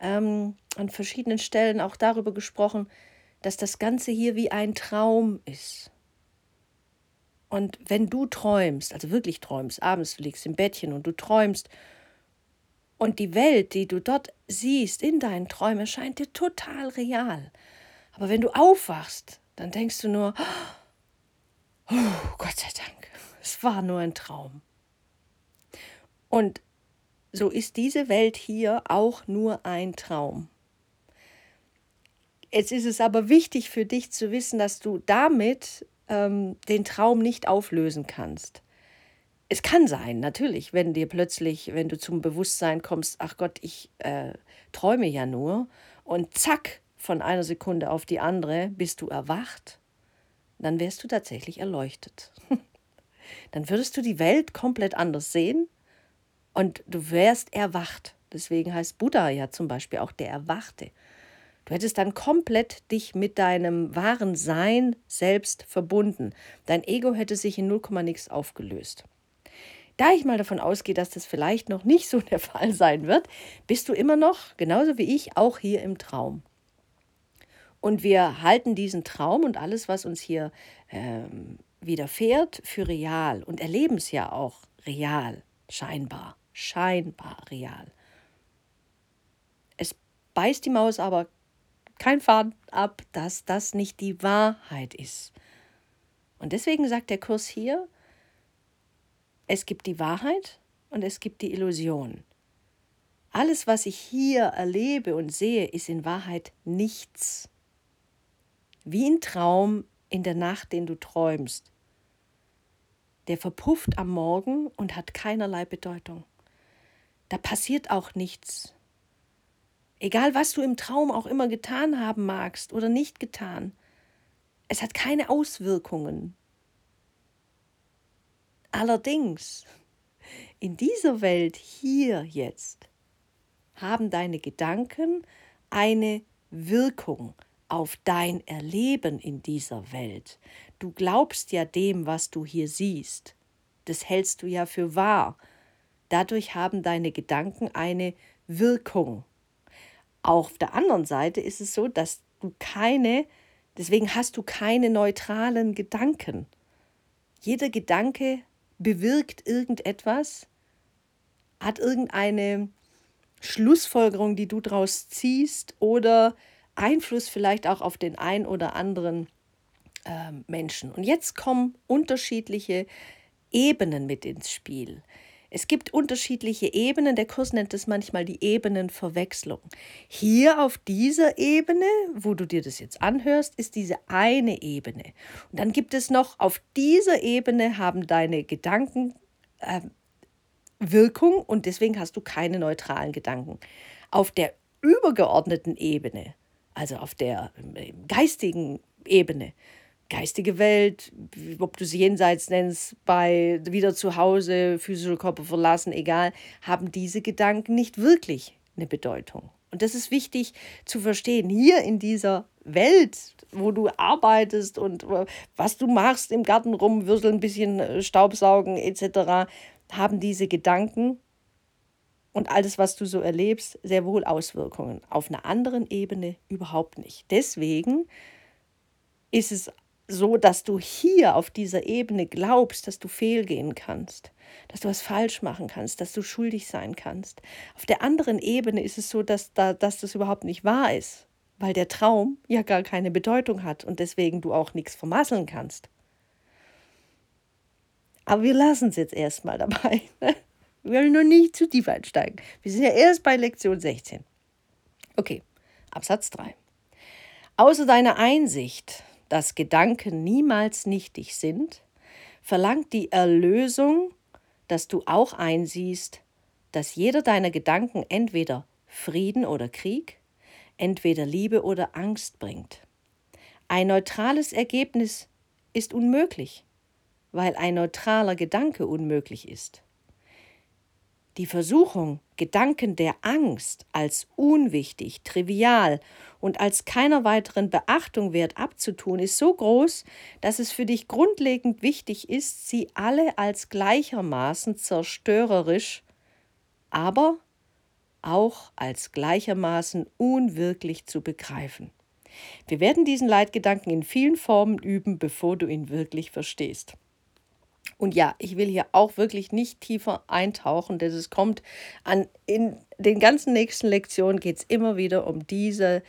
ähm, 0.00 0.56
an 0.76 0.88
verschiedenen 0.88 1.38
Stellen 1.38 1.80
auch 1.80 1.94
darüber 1.94 2.34
gesprochen, 2.34 2.88
dass 3.42 3.56
das 3.56 3.78
Ganze 3.78 4.10
hier 4.10 4.34
wie 4.34 4.50
ein 4.50 4.74
Traum 4.74 5.38
ist. 5.44 5.92
Und 7.48 7.78
wenn 7.86 8.10
du 8.10 8.26
träumst, 8.26 8.92
also 8.92 9.10
wirklich 9.10 9.38
träumst, 9.38 9.84
abends 9.84 10.16
du 10.16 10.24
liegst 10.24 10.46
im 10.46 10.56
Bettchen 10.56 10.92
und 10.92 11.06
du 11.06 11.12
träumst 11.12 11.68
und 12.98 13.18
die 13.20 13.34
Welt, 13.34 13.74
die 13.74 13.86
du 13.86 14.00
dort 14.00 14.28
siehst 14.48 15.02
in 15.02 15.20
deinen 15.20 15.48
Träumen, 15.48 15.86
scheint 15.86 16.18
dir 16.18 16.32
total 16.32 16.88
real. 16.88 17.50
Aber 18.12 18.28
wenn 18.28 18.40
du 18.40 18.50
aufwachst, 18.50 19.40
dann 19.56 19.70
denkst 19.70 20.00
du 20.00 20.08
nur, 20.08 20.34
oh, 21.90 21.94
Gott 22.38 22.56
sei 22.56 22.68
Dank, 22.76 23.08
es 23.40 23.62
war 23.62 23.82
nur 23.82 24.00
ein 24.00 24.14
Traum. 24.14 24.60
Und 26.28 26.60
so 27.32 27.50
ist 27.50 27.76
diese 27.76 28.08
Welt 28.08 28.36
hier 28.36 28.82
auch 28.88 29.26
nur 29.26 29.64
ein 29.64 29.94
Traum. 29.94 30.48
Jetzt 32.52 32.72
ist 32.72 32.86
es 32.86 33.00
aber 33.00 33.28
wichtig 33.28 33.70
für 33.70 33.84
dich 33.84 34.10
zu 34.10 34.30
wissen, 34.30 34.58
dass 34.58 34.80
du 34.80 34.98
damit 35.04 35.86
ähm, 36.08 36.56
den 36.68 36.84
Traum 36.84 37.18
nicht 37.18 37.46
auflösen 37.46 38.06
kannst. 38.06 38.62
Es 39.50 39.62
kann 39.62 39.86
sein, 39.86 40.20
natürlich, 40.20 40.74
wenn 40.74 40.92
dir 40.92 41.08
plötzlich, 41.08 41.72
wenn 41.72 41.88
du 41.88 41.96
zum 41.96 42.20
Bewusstsein 42.20 42.82
kommst, 42.82 43.16
ach 43.18 43.38
Gott, 43.38 43.58
ich 43.62 43.90
äh, 43.98 44.34
träume 44.72 45.06
ja 45.06 45.24
nur, 45.24 45.68
und 46.04 46.36
zack, 46.36 46.80
von 46.96 47.22
einer 47.22 47.44
Sekunde 47.44 47.90
auf 47.90 48.04
die 48.04 48.20
andere 48.20 48.68
bist 48.68 49.00
du 49.00 49.08
erwacht, 49.08 49.78
dann 50.58 50.80
wärst 50.80 51.02
du 51.02 51.08
tatsächlich 51.08 51.60
erleuchtet. 51.60 52.32
dann 53.52 53.70
würdest 53.70 53.96
du 53.96 54.02
die 54.02 54.18
Welt 54.18 54.52
komplett 54.52 54.94
anders 54.94 55.32
sehen 55.32 55.68
und 56.52 56.82
du 56.86 57.10
wärst 57.10 57.54
erwacht. 57.54 58.16
Deswegen 58.32 58.74
heißt 58.74 58.98
Buddha 58.98 59.28
ja 59.30 59.50
zum 59.50 59.68
Beispiel 59.68 60.00
auch 60.00 60.12
der 60.12 60.28
Erwachte. 60.28 60.90
Du 61.64 61.74
hättest 61.74 61.98
dann 61.98 62.14
komplett 62.14 62.90
dich 62.90 63.14
mit 63.14 63.38
deinem 63.38 63.94
wahren 63.94 64.34
Sein 64.34 64.96
selbst 65.06 65.62
verbunden. 65.62 66.34
Dein 66.66 66.82
Ego 66.84 67.14
hätte 67.14 67.36
sich 67.36 67.58
in 67.58 67.68
0, 67.68 67.80
nix 68.02 68.28
aufgelöst. 68.28 69.04
Da 69.98 70.12
ich 70.12 70.24
mal 70.24 70.38
davon 70.38 70.60
ausgehe, 70.60 70.94
dass 70.94 71.10
das 71.10 71.26
vielleicht 71.26 71.68
noch 71.68 71.84
nicht 71.84 72.08
so 72.08 72.20
der 72.20 72.38
Fall 72.38 72.72
sein 72.72 73.06
wird, 73.06 73.28
bist 73.66 73.88
du 73.90 73.92
immer 73.92 74.16
noch, 74.16 74.56
genauso 74.56 74.96
wie 74.96 75.14
ich, 75.14 75.36
auch 75.36 75.58
hier 75.58 75.82
im 75.82 75.98
Traum. 75.98 76.42
Und 77.80 78.02
wir 78.02 78.42
halten 78.42 78.74
diesen 78.74 79.04
Traum 79.04 79.44
und 79.44 79.56
alles, 79.56 79.88
was 79.88 80.04
uns 80.04 80.20
hier 80.20 80.50
ähm, 80.90 81.58
widerfährt, 81.80 82.60
für 82.64 82.88
real 82.88 83.42
und 83.42 83.60
erleben 83.60 83.96
es 83.96 84.10
ja 84.10 84.32
auch 84.32 84.62
real, 84.86 85.42
scheinbar, 85.68 86.36
scheinbar 86.52 87.44
real. 87.50 87.92
Es 89.76 89.94
beißt 90.34 90.64
die 90.64 90.70
Maus 90.70 90.98
aber 90.98 91.26
kein 91.98 92.20
Faden 92.20 92.54
ab, 92.70 93.02
dass 93.12 93.44
das 93.44 93.74
nicht 93.74 94.00
die 94.00 94.22
Wahrheit 94.22 94.94
ist. 94.94 95.32
Und 96.38 96.52
deswegen 96.52 96.88
sagt 96.88 97.10
der 97.10 97.18
Kurs 97.18 97.46
hier, 97.46 97.88
es 99.48 99.66
gibt 99.66 99.86
die 99.86 99.98
Wahrheit 99.98 100.60
und 100.90 101.02
es 101.02 101.20
gibt 101.20 101.42
die 101.42 101.52
Illusion. 101.52 102.22
Alles, 103.30 103.66
was 103.66 103.86
ich 103.86 103.98
hier 103.98 104.44
erlebe 104.44 105.16
und 105.16 105.30
sehe, 105.30 105.66
ist 105.66 105.88
in 105.88 106.04
Wahrheit 106.04 106.52
nichts. 106.64 107.48
Wie 108.84 109.08
ein 109.08 109.20
Traum 109.20 109.84
in 110.10 110.22
der 110.22 110.34
Nacht, 110.34 110.72
den 110.72 110.86
du 110.86 110.94
träumst. 110.94 111.70
Der 113.26 113.36
verpufft 113.36 113.98
am 113.98 114.08
Morgen 114.08 114.68
und 114.68 114.96
hat 114.96 115.12
keinerlei 115.12 115.64
Bedeutung. 115.64 116.24
Da 117.28 117.36
passiert 117.36 117.90
auch 117.90 118.14
nichts. 118.14 118.74
Egal, 119.98 120.34
was 120.34 120.52
du 120.52 120.62
im 120.62 120.76
Traum 120.76 121.10
auch 121.10 121.26
immer 121.26 121.48
getan 121.48 122.00
haben 122.00 122.24
magst 122.24 122.72
oder 122.72 122.88
nicht 122.88 123.18
getan, 123.18 123.72
es 124.68 124.82
hat 124.82 124.94
keine 124.94 125.28
Auswirkungen. 125.28 126.34
Allerdings, 128.70 129.64
in 130.60 130.76
dieser 130.76 131.20
Welt 131.20 131.56
hier 131.56 132.24
jetzt 132.24 132.88
haben 133.74 134.10
deine 134.10 134.40
Gedanken 134.40 135.26
eine 135.70 136.22
Wirkung 136.50 137.34
auf 137.68 137.96
dein 138.04 138.46
Erleben 138.46 139.18
in 139.18 139.42
dieser 139.42 139.90
Welt. 139.92 140.38
Du 140.78 140.92
glaubst 140.92 141.52
ja 141.52 141.64
dem, 141.64 142.06
was 142.06 142.30
du 142.30 142.44
hier 142.44 142.68
siehst. 142.68 143.34
Das 143.86 144.08
hältst 144.08 144.42
du 144.42 144.46
ja 144.46 144.66
für 144.66 144.94
wahr. 144.94 145.38
Dadurch 146.08 146.54
haben 146.54 146.82
deine 146.82 147.12
Gedanken 147.12 147.68
eine 147.74 148.14
Wirkung. 148.46 149.24
Auf 150.22 150.58
der 150.58 150.74
anderen 150.74 151.04
Seite 151.04 151.40
ist 151.40 151.60
es 151.60 151.74
so, 151.74 151.88
dass 151.88 152.22
du 152.40 152.54
keine, 152.58 153.26
deswegen 153.76 154.14
hast 154.14 154.36
du 154.36 154.42
keine 154.42 154.90
neutralen 154.90 155.74
Gedanken. 155.74 156.46
Jeder 157.40 157.70
Gedanke 157.70 158.40
bewirkt 158.78 159.46
irgendetwas, 159.46 160.46
hat 161.60 161.78
irgendeine 161.78 162.68
Schlussfolgerung, 163.40 164.36
die 164.36 164.48
du 164.48 164.60
daraus 164.60 165.08
ziehst 165.08 165.74
oder 165.80 166.34
Einfluss 166.74 167.28
vielleicht 167.28 167.66
auch 167.66 167.80
auf 167.80 167.98
den 167.98 168.16
ein 168.16 168.46
oder 168.46 168.74
anderen 168.74 169.28
äh, 170.04 170.32
Menschen. 170.46 170.92
Und 170.92 171.04
jetzt 171.04 171.36
kommen 171.36 171.76
unterschiedliche 171.86 172.86
Ebenen 173.50 174.06
mit 174.06 174.24
ins 174.24 174.50
Spiel. 174.50 175.02
Es 175.50 175.66
gibt 175.66 175.94
unterschiedliche 175.94 176.72
Ebenen. 176.74 177.16
Der 177.16 177.26
Kurs 177.26 177.52
nennt 177.52 177.72
es 177.72 177.86
manchmal 177.86 178.24
die 178.24 178.42
Ebenenverwechslung. 178.42 179.60
Hier 180.06 180.62
auf 180.62 180.76
dieser 180.78 181.38
Ebene, 181.38 181.86
wo 182.14 182.34
du 182.34 182.46
dir 182.46 182.60
das 182.60 182.78
jetzt 182.78 183.00
anhörst, 183.00 183.54
ist 183.56 183.74
diese 183.74 183.96
eine 184.08 184.62
Ebene. 184.62 185.04
Und 185.50 185.58
dann 185.60 185.72
gibt 185.72 185.94
es 185.94 186.10
noch, 186.10 186.38
auf 186.38 186.60
dieser 186.76 187.22
Ebene 187.22 187.78
haben 187.78 188.06
deine 188.06 188.44
Gedanken 188.44 189.14
äh, 189.60 189.80
Wirkung 190.80 191.42
und 191.42 191.66
deswegen 191.66 191.98
hast 191.98 192.16
du 192.16 192.20
keine 192.20 192.58
neutralen 192.58 193.12
Gedanken. 193.12 193.58
Auf 194.10 194.30
der 194.30 194.54
übergeordneten 194.80 195.76
Ebene, 195.76 196.34
also 196.74 196.96
auf 196.96 197.14
der 197.14 197.52
äh, 197.74 197.92
geistigen 198.06 198.80
Ebene, 199.06 199.54
geistige 200.10 200.58
Welt, 200.58 201.12
ob 201.58 201.76
du 201.76 201.84
sie 201.84 201.98
jenseits 201.98 202.50
nennst, 202.50 202.96
bei 203.04 203.60
wieder 203.64 203.94
zu 203.94 204.16
Hause, 204.16 204.78
physische 204.78 205.16
Körper 205.16 205.44
verlassen, 205.44 205.92
egal, 205.92 206.32
haben 206.62 206.90
diese 206.90 207.20
Gedanken 207.20 207.74
nicht 207.74 207.98
wirklich 207.98 208.58
eine 208.76 208.86
Bedeutung. 208.86 209.50
Und 209.70 209.82
das 209.82 209.94
ist 209.94 210.10
wichtig 210.10 210.54
zu 210.86 211.00
verstehen. 211.00 211.50
Hier 211.50 211.82
in 211.82 211.98
dieser 211.98 212.48
Welt, 212.64 213.36
wo 213.52 213.70
du 213.70 213.88
arbeitest 213.96 214.78
und 214.78 215.04
äh, 215.04 215.26
was 215.56 215.76
du 215.76 215.86
machst, 215.86 216.32
im 216.32 216.42
Garten 216.42 216.74
rumwürseln, 216.74 217.34
ein 217.34 217.40
bisschen 217.40 217.80
äh, 217.80 218.02
Staubsaugen 218.02 218.76
etc., 218.76 219.50
haben 219.92 220.20
diese 220.20 220.48
Gedanken 220.48 221.18
und 222.32 222.50
alles, 222.50 222.78
was 222.78 222.96
du 222.96 223.06
so 223.06 223.20
erlebst, 223.20 223.78
sehr 223.82 224.04
wohl 224.04 224.24
Auswirkungen. 224.24 225.00
Auf 225.10 225.30
einer 225.30 225.44
anderen 225.44 225.86
Ebene 225.88 226.36
überhaupt 226.48 226.98
nicht. 226.98 227.30
Deswegen 227.30 228.06
ist 229.30 229.50
es 229.50 229.70
so, 230.08 230.38
dass 230.38 230.64
du 230.64 230.78
hier 230.78 231.36
auf 231.36 231.50
dieser 231.50 231.86
Ebene 231.86 232.26
glaubst, 232.26 232.86
dass 232.86 232.98
du 232.98 233.08
fehlgehen 233.08 233.74
kannst, 233.74 234.32
dass 234.68 234.80
du 234.80 234.88
was 234.88 235.02
falsch 235.02 235.42
machen 235.42 235.68
kannst, 235.68 236.00
dass 236.00 236.12
du 236.12 236.22
schuldig 236.22 236.66
sein 236.66 236.96
kannst. 236.96 237.42
Auf 237.76 237.84
der 237.84 238.02
anderen 238.02 238.38
Ebene 238.38 238.82
ist 238.82 238.96
es 238.96 239.10
so, 239.10 239.22
dass, 239.22 239.52
da, 239.52 239.74
dass 239.74 240.00
das 240.00 240.14
überhaupt 240.14 240.44
nicht 240.44 240.64
wahr 240.64 240.94
ist, 240.94 241.26
weil 241.58 241.74
der 241.74 241.88
Traum 241.88 242.38
ja 242.48 242.62
gar 242.62 242.82
keine 242.82 243.10
Bedeutung 243.10 243.62
hat 243.62 243.84
und 243.84 244.00
deswegen 244.00 244.40
du 244.40 244.54
auch 244.54 244.72
nichts 244.72 244.94
vermasseln 244.94 245.44
kannst. 245.44 245.90
Aber 248.24 248.42
wir 248.42 248.54
lassen 248.54 248.88
es 248.88 248.96
jetzt 248.96 249.14
erstmal 249.14 249.58
dabei. 249.58 250.02
Ne? 250.20 250.34
Wir 250.84 251.00
wollen 251.00 251.12
nur 251.12 251.24
nicht 251.24 251.56
zu 251.56 251.68
tief 251.68 251.88
einsteigen. 251.88 252.36
Wir 252.62 252.72
sind 252.72 252.82
ja 252.82 252.90
erst 252.90 253.22
bei 253.22 253.36
Lektion 253.36 253.78
16. 253.78 254.24
Okay, 255.16 255.42
Absatz 255.90 256.30
3. 256.30 256.54
Außer 257.56 257.84
deiner 257.84 258.16
Einsicht 258.16 259.02
dass 259.28 259.54
Gedanken 259.54 260.24
niemals 260.24 260.86
nichtig 260.86 261.36
sind, 261.36 261.82
verlangt 262.42 262.92
die 262.92 263.12
Erlösung 263.12 264.12
dass 264.68 264.86
du 264.86 265.02
auch 265.06 265.32
einsiehst, 265.32 266.20
dass 266.72 266.94
jeder 266.94 267.22
deiner 267.22 267.50
Gedanken 267.50 268.04
entweder 268.08 268.66
Frieden 268.86 269.44
oder 269.44 269.68
Krieg, 269.68 270.18
entweder 270.76 271.26
Liebe 271.26 271.64
oder 271.64 271.96
Angst 271.96 272.38
bringt. 272.38 272.82
Ein 273.66 273.88
neutrales 273.88 274.52
Ergebnis 274.52 275.28
ist 275.72 275.92
unmöglich, 275.92 276.64
weil 277.32 277.56
ein 277.56 277.74
neutraler 277.74 278.36
Gedanke 278.36 278.86
unmöglich 278.86 279.48
ist. 279.48 279.82
Die 281.38 281.46
Versuchung, 281.46 282.18
Gedanken 282.36 282.96
der 282.96 283.14
Angst 283.22 283.86
als 283.92 284.26
unwichtig, 284.34 285.22
trivial 285.22 286.00
und 286.40 286.58
als 286.58 286.84
keiner 286.84 287.22
weiteren 287.22 287.70
Beachtung 287.70 288.32
wert 288.32 288.56
abzutun, 288.56 289.20
ist 289.20 289.38
so 289.38 289.54
groß, 289.54 290.04
dass 290.40 290.58
es 290.58 290.72
für 290.72 290.84
dich 290.84 291.06
grundlegend 291.06 291.80
wichtig 291.80 292.28
ist, 292.28 292.68
sie 292.68 292.88
alle 292.94 293.38
als 293.38 293.68
gleichermaßen 293.68 294.76
zerstörerisch, 294.76 296.02
aber 296.90 297.38
auch 298.20 298.72
als 298.74 299.12
gleichermaßen 299.12 300.06
unwirklich 300.16 301.06
zu 301.06 301.20
begreifen. 301.20 301.92
Wir 302.66 302.80
werden 302.80 303.04
diesen 303.04 303.28
Leitgedanken 303.28 303.90
in 303.90 304.02
vielen 304.02 304.36
Formen 304.36 304.78
üben, 304.78 305.20
bevor 305.20 305.56
du 305.56 305.68
ihn 305.68 305.88
wirklich 305.88 306.32
verstehst. 306.32 306.94
Und 307.96 308.14
ja, 308.14 308.34
ich 308.38 308.56
will 308.56 308.68
hier 308.68 308.86
auch 308.92 309.16
wirklich 309.16 309.52
nicht 309.52 309.80
tiefer 309.80 310.22
eintauchen, 310.26 310.98
denn 310.98 311.12
es 311.12 311.30
kommt 311.30 311.62
an, 312.04 312.28
in 312.46 312.76
den 312.98 313.18
ganzen 313.18 313.52
nächsten 313.52 313.88
Lektionen 313.88 314.40
geht 314.40 314.58
es 314.58 314.64
immer 314.64 314.96
wieder 314.96 315.26
um 315.26 315.46
diese, 315.46 316.02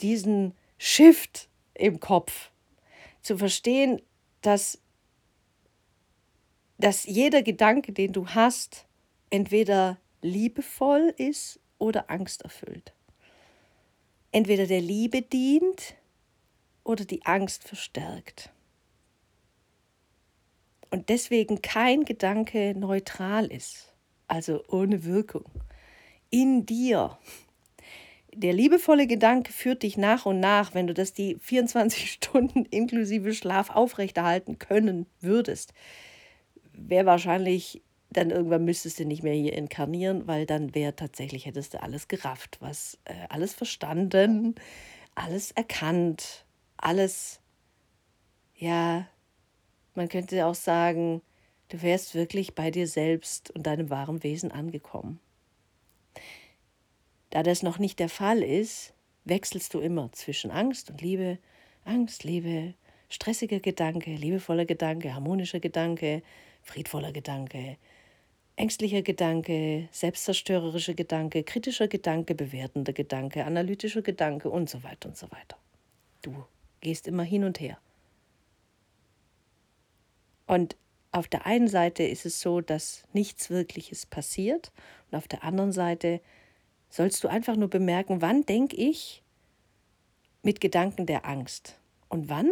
diesen 0.00 0.54
Shift 0.78 1.48
im 1.74 2.00
Kopf. 2.00 2.50
Zu 3.22 3.36
verstehen, 3.38 4.00
dass, 4.42 4.78
dass 6.78 7.04
jeder 7.04 7.42
Gedanke, 7.42 7.92
den 7.92 8.12
du 8.12 8.28
hast, 8.28 8.86
entweder 9.30 9.98
liebevoll 10.22 11.12
ist 11.16 11.58
oder 11.78 12.08
angsterfüllt. 12.08 12.92
Entweder 14.32 14.66
der 14.66 14.80
Liebe 14.80 15.22
dient 15.22 15.94
oder 16.84 17.04
die 17.04 17.24
Angst 17.26 17.64
verstärkt 17.64 18.50
und 20.90 21.08
deswegen 21.08 21.62
kein 21.62 22.04
Gedanke 22.04 22.74
neutral 22.76 23.46
ist, 23.46 23.92
also 24.28 24.62
ohne 24.68 25.04
Wirkung. 25.04 25.44
In 26.30 26.66
dir. 26.66 27.18
Der 28.34 28.52
liebevolle 28.52 29.06
Gedanke 29.06 29.52
führt 29.52 29.82
dich 29.82 29.96
nach 29.96 30.26
und 30.26 30.40
nach, 30.40 30.74
wenn 30.74 30.86
du 30.86 30.92
das 30.92 31.12
die 31.14 31.36
24 31.40 32.12
Stunden 32.12 32.66
inklusive 32.66 33.32
Schlaf 33.32 33.70
aufrechterhalten 33.70 34.58
können 34.58 35.06
würdest, 35.20 35.72
wäre 36.72 37.06
wahrscheinlich 37.06 37.82
dann 38.10 38.30
irgendwann 38.30 38.64
müsstest 38.64 38.98
du 38.98 39.04
nicht 39.04 39.22
mehr 39.22 39.34
hier 39.34 39.52
inkarnieren, 39.52 40.26
weil 40.26 40.46
dann 40.46 40.74
wäre 40.74 40.96
tatsächlich, 40.96 41.46
hättest 41.46 41.74
du 41.74 41.82
alles 41.82 42.08
gerafft, 42.08 42.58
was 42.60 42.98
äh, 43.04 43.14
alles 43.28 43.52
verstanden, 43.52 44.54
alles 45.14 45.50
erkannt, 45.50 46.44
alles 46.76 47.40
ja 48.54 49.06
man 49.96 50.08
könnte 50.08 50.46
auch 50.46 50.54
sagen, 50.54 51.22
du 51.68 51.82
wärst 51.82 52.14
wirklich 52.14 52.54
bei 52.54 52.70
dir 52.70 52.86
selbst 52.86 53.50
und 53.50 53.66
deinem 53.66 53.90
wahren 53.90 54.22
Wesen 54.22 54.52
angekommen. 54.52 55.20
Da 57.30 57.42
das 57.42 57.62
noch 57.62 57.78
nicht 57.78 57.98
der 57.98 58.08
Fall 58.08 58.42
ist, 58.42 58.94
wechselst 59.24 59.74
du 59.74 59.80
immer 59.80 60.10
zwischen 60.12 60.50
Angst 60.50 60.90
und 60.90 61.02
Liebe, 61.02 61.38
Angst, 61.84 62.24
Liebe, 62.24 62.74
stressiger 63.08 63.60
Gedanke, 63.60 64.14
liebevoller 64.14 64.64
Gedanke, 64.64 65.14
harmonischer 65.14 65.60
Gedanke, 65.60 66.22
friedvoller 66.62 67.12
Gedanke, 67.12 67.76
ängstlicher 68.56 69.02
Gedanke, 69.02 69.88
selbstzerstörerischer 69.92 70.94
Gedanke, 70.94 71.42
kritischer 71.44 71.88
Gedanke, 71.88 72.34
bewertender 72.34 72.92
Gedanke, 72.92 73.44
analytischer 73.44 74.02
Gedanke 74.02 74.48
und 74.48 74.70
so 74.70 74.82
weiter 74.82 75.08
und 75.08 75.16
so 75.16 75.30
weiter. 75.30 75.56
Du 76.22 76.44
gehst 76.80 77.06
immer 77.06 77.22
hin 77.22 77.44
und 77.44 77.60
her. 77.60 77.78
Und 80.46 80.76
auf 81.12 81.28
der 81.28 81.46
einen 81.46 81.68
Seite 81.68 82.02
ist 82.02 82.26
es 82.26 82.40
so, 82.40 82.60
dass 82.60 83.04
nichts 83.12 83.50
Wirkliches 83.50 84.06
passiert 84.06 84.72
und 85.10 85.18
auf 85.18 85.28
der 85.28 85.44
anderen 85.44 85.72
Seite 85.72 86.20
sollst 86.90 87.22
du 87.24 87.28
einfach 87.28 87.56
nur 87.56 87.68
bemerken, 87.68 88.22
wann 88.22 88.42
denke 88.42 88.76
ich 88.76 89.22
mit 90.42 90.60
Gedanken 90.60 91.06
der 91.06 91.26
Angst 91.26 91.78
und 92.08 92.28
wann 92.28 92.50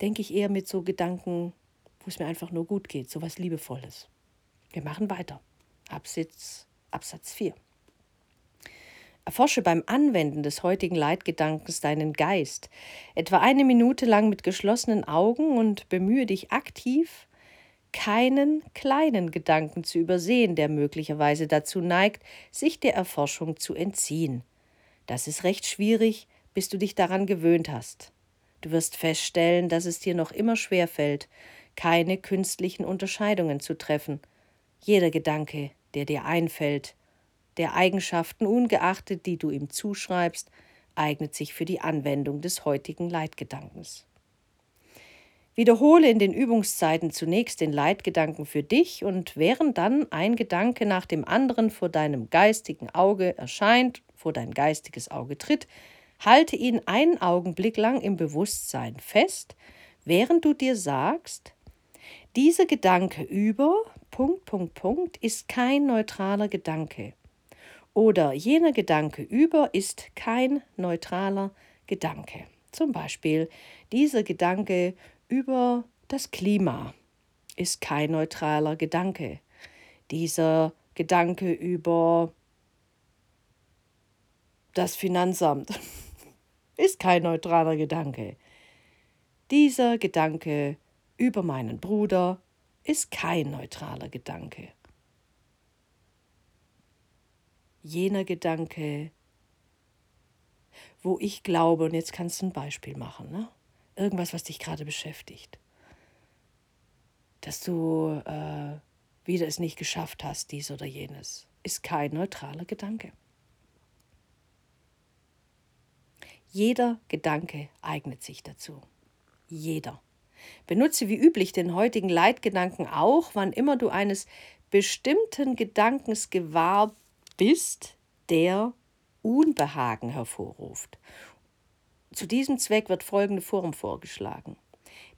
denke 0.00 0.20
ich 0.20 0.34
eher 0.34 0.48
mit 0.48 0.68
so 0.68 0.82
Gedanken, 0.82 1.52
wo 2.00 2.08
es 2.08 2.18
mir 2.18 2.26
einfach 2.26 2.50
nur 2.50 2.66
gut 2.66 2.88
geht, 2.88 3.10
so 3.10 3.22
was 3.22 3.38
Liebevolles. 3.38 4.08
Wir 4.72 4.82
machen 4.82 5.08
weiter. 5.08 5.40
Absatz, 5.88 6.66
Absatz 6.90 7.32
4. 7.32 7.54
Erforsche 9.24 9.62
beim 9.62 9.84
Anwenden 9.86 10.42
des 10.42 10.62
heutigen 10.62 10.96
Leitgedankens 10.96 11.80
deinen 11.80 12.12
Geist, 12.12 12.68
etwa 13.14 13.38
eine 13.38 13.64
Minute 13.64 14.04
lang 14.04 14.28
mit 14.28 14.42
geschlossenen 14.42 15.04
Augen 15.04 15.56
und 15.56 15.88
bemühe 15.88 16.26
dich 16.26 16.50
aktiv, 16.50 17.28
keinen 17.92 18.62
kleinen 18.74 19.30
Gedanken 19.30 19.84
zu 19.84 19.98
übersehen, 19.98 20.56
der 20.56 20.68
möglicherweise 20.68 21.46
dazu 21.46 21.80
neigt, 21.80 22.22
sich 22.50 22.80
der 22.80 22.94
Erforschung 22.94 23.58
zu 23.58 23.74
entziehen. 23.74 24.42
Das 25.06 25.28
ist 25.28 25.44
recht 25.44 25.66
schwierig, 25.66 26.26
bis 26.54 26.68
du 26.68 26.78
dich 26.78 26.94
daran 26.94 27.26
gewöhnt 27.26 27.68
hast. 27.68 28.12
Du 28.60 28.70
wirst 28.70 28.96
feststellen, 28.96 29.68
dass 29.68 29.84
es 29.84 30.00
dir 30.00 30.14
noch 30.14 30.32
immer 30.32 30.56
schwer 30.56 30.88
fällt, 30.88 31.28
keine 31.76 32.16
künstlichen 32.18 32.84
Unterscheidungen 32.84 33.60
zu 33.60 33.76
treffen. 33.76 34.20
Jeder 34.80 35.10
Gedanke, 35.10 35.70
der 35.94 36.06
dir 36.06 36.24
einfällt, 36.24 36.94
der 37.56 37.74
Eigenschaften 37.74 38.46
ungeachtet, 38.46 39.26
die 39.26 39.36
du 39.36 39.50
ihm 39.50 39.70
zuschreibst, 39.70 40.50
eignet 40.94 41.34
sich 41.34 41.54
für 41.54 41.64
die 41.64 41.80
Anwendung 41.80 42.40
des 42.40 42.64
heutigen 42.64 43.08
Leitgedankens. 43.08 44.06
Wiederhole 45.54 46.08
in 46.08 46.18
den 46.18 46.32
Übungszeiten 46.32 47.10
zunächst 47.10 47.60
den 47.60 47.72
Leitgedanken 47.72 48.46
für 48.46 48.62
dich 48.62 49.04
und 49.04 49.36
während 49.36 49.76
dann 49.76 50.10
ein 50.10 50.34
Gedanke 50.34 50.86
nach 50.86 51.04
dem 51.04 51.26
anderen 51.26 51.70
vor 51.70 51.90
deinem 51.90 52.30
geistigen 52.30 52.88
Auge 52.90 53.36
erscheint, 53.36 54.02
vor 54.14 54.32
dein 54.32 54.52
geistiges 54.52 55.10
Auge 55.10 55.36
tritt, 55.36 55.68
halte 56.20 56.56
ihn 56.56 56.80
einen 56.86 57.20
Augenblick 57.20 57.76
lang 57.76 58.00
im 58.00 58.16
Bewusstsein 58.16 58.96
fest, 58.98 59.54
während 60.06 60.44
du 60.46 60.54
dir 60.54 60.74
sagst, 60.74 61.52
dieser 62.34 62.64
Gedanke 62.64 63.22
über 63.22 63.74
Punkt, 64.10 64.46
Punkt, 64.46 64.74
Punkt 64.74 65.16
ist 65.18 65.48
kein 65.48 65.84
neutraler 65.84 66.48
Gedanke. 66.48 67.12
Oder 67.94 68.32
jener 68.32 68.72
Gedanke 68.72 69.22
über 69.22 69.74
ist 69.74 70.14
kein 70.16 70.62
neutraler 70.76 71.50
Gedanke. 71.86 72.44
Zum 72.70 72.92
Beispiel 72.92 73.50
dieser 73.92 74.22
Gedanke 74.22 74.94
über 75.28 75.84
das 76.08 76.30
Klima 76.30 76.94
ist 77.56 77.82
kein 77.82 78.12
neutraler 78.12 78.76
Gedanke. 78.76 79.40
Dieser 80.10 80.72
Gedanke 80.94 81.52
über 81.52 82.32
das 84.72 84.96
Finanzamt 84.96 85.78
ist 86.78 86.98
kein 86.98 87.24
neutraler 87.24 87.76
Gedanke. 87.76 88.36
Dieser 89.50 89.98
Gedanke 89.98 90.78
über 91.18 91.42
meinen 91.42 91.78
Bruder 91.78 92.40
ist 92.84 93.10
kein 93.10 93.50
neutraler 93.50 94.08
Gedanke 94.08 94.70
jener 97.82 98.24
Gedanke, 98.24 99.10
wo 101.02 101.18
ich 101.20 101.42
glaube, 101.42 101.84
und 101.84 101.94
jetzt 101.94 102.12
kannst 102.12 102.40
du 102.40 102.46
ein 102.46 102.52
Beispiel 102.52 102.96
machen, 102.96 103.30
ne? 103.30 103.48
irgendwas, 103.96 104.32
was 104.32 104.44
dich 104.44 104.58
gerade 104.58 104.84
beschäftigt, 104.84 105.58
dass 107.40 107.60
du 107.60 108.22
äh, 108.24 108.78
wieder 109.24 109.46
es 109.46 109.58
nicht 109.58 109.76
geschafft 109.76 110.24
hast, 110.24 110.52
dies 110.52 110.70
oder 110.70 110.86
jenes, 110.86 111.46
ist 111.62 111.82
kein 111.82 112.12
neutraler 112.12 112.64
Gedanke. 112.64 113.12
Jeder 116.50 117.00
Gedanke 117.08 117.68
eignet 117.80 118.22
sich 118.22 118.42
dazu. 118.42 118.82
Jeder. 119.48 120.02
Benutze 120.66 121.08
wie 121.08 121.16
üblich 121.16 121.52
den 121.52 121.74
heutigen 121.74 122.08
Leitgedanken 122.08 122.86
auch, 122.86 123.30
wann 123.34 123.52
immer 123.52 123.76
du 123.76 123.88
eines 123.88 124.26
bestimmten 124.70 125.56
Gedankens 125.56 126.30
gewahr 126.30 126.94
bist, 127.36 127.96
der 128.28 128.72
Unbehagen 129.22 130.10
hervorruft. 130.10 130.98
Zu 132.12 132.26
diesem 132.26 132.58
Zweck 132.58 132.88
wird 132.88 133.02
folgende 133.02 133.42
Form 133.42 133.72
vorgeschlagen. 133.72 134.56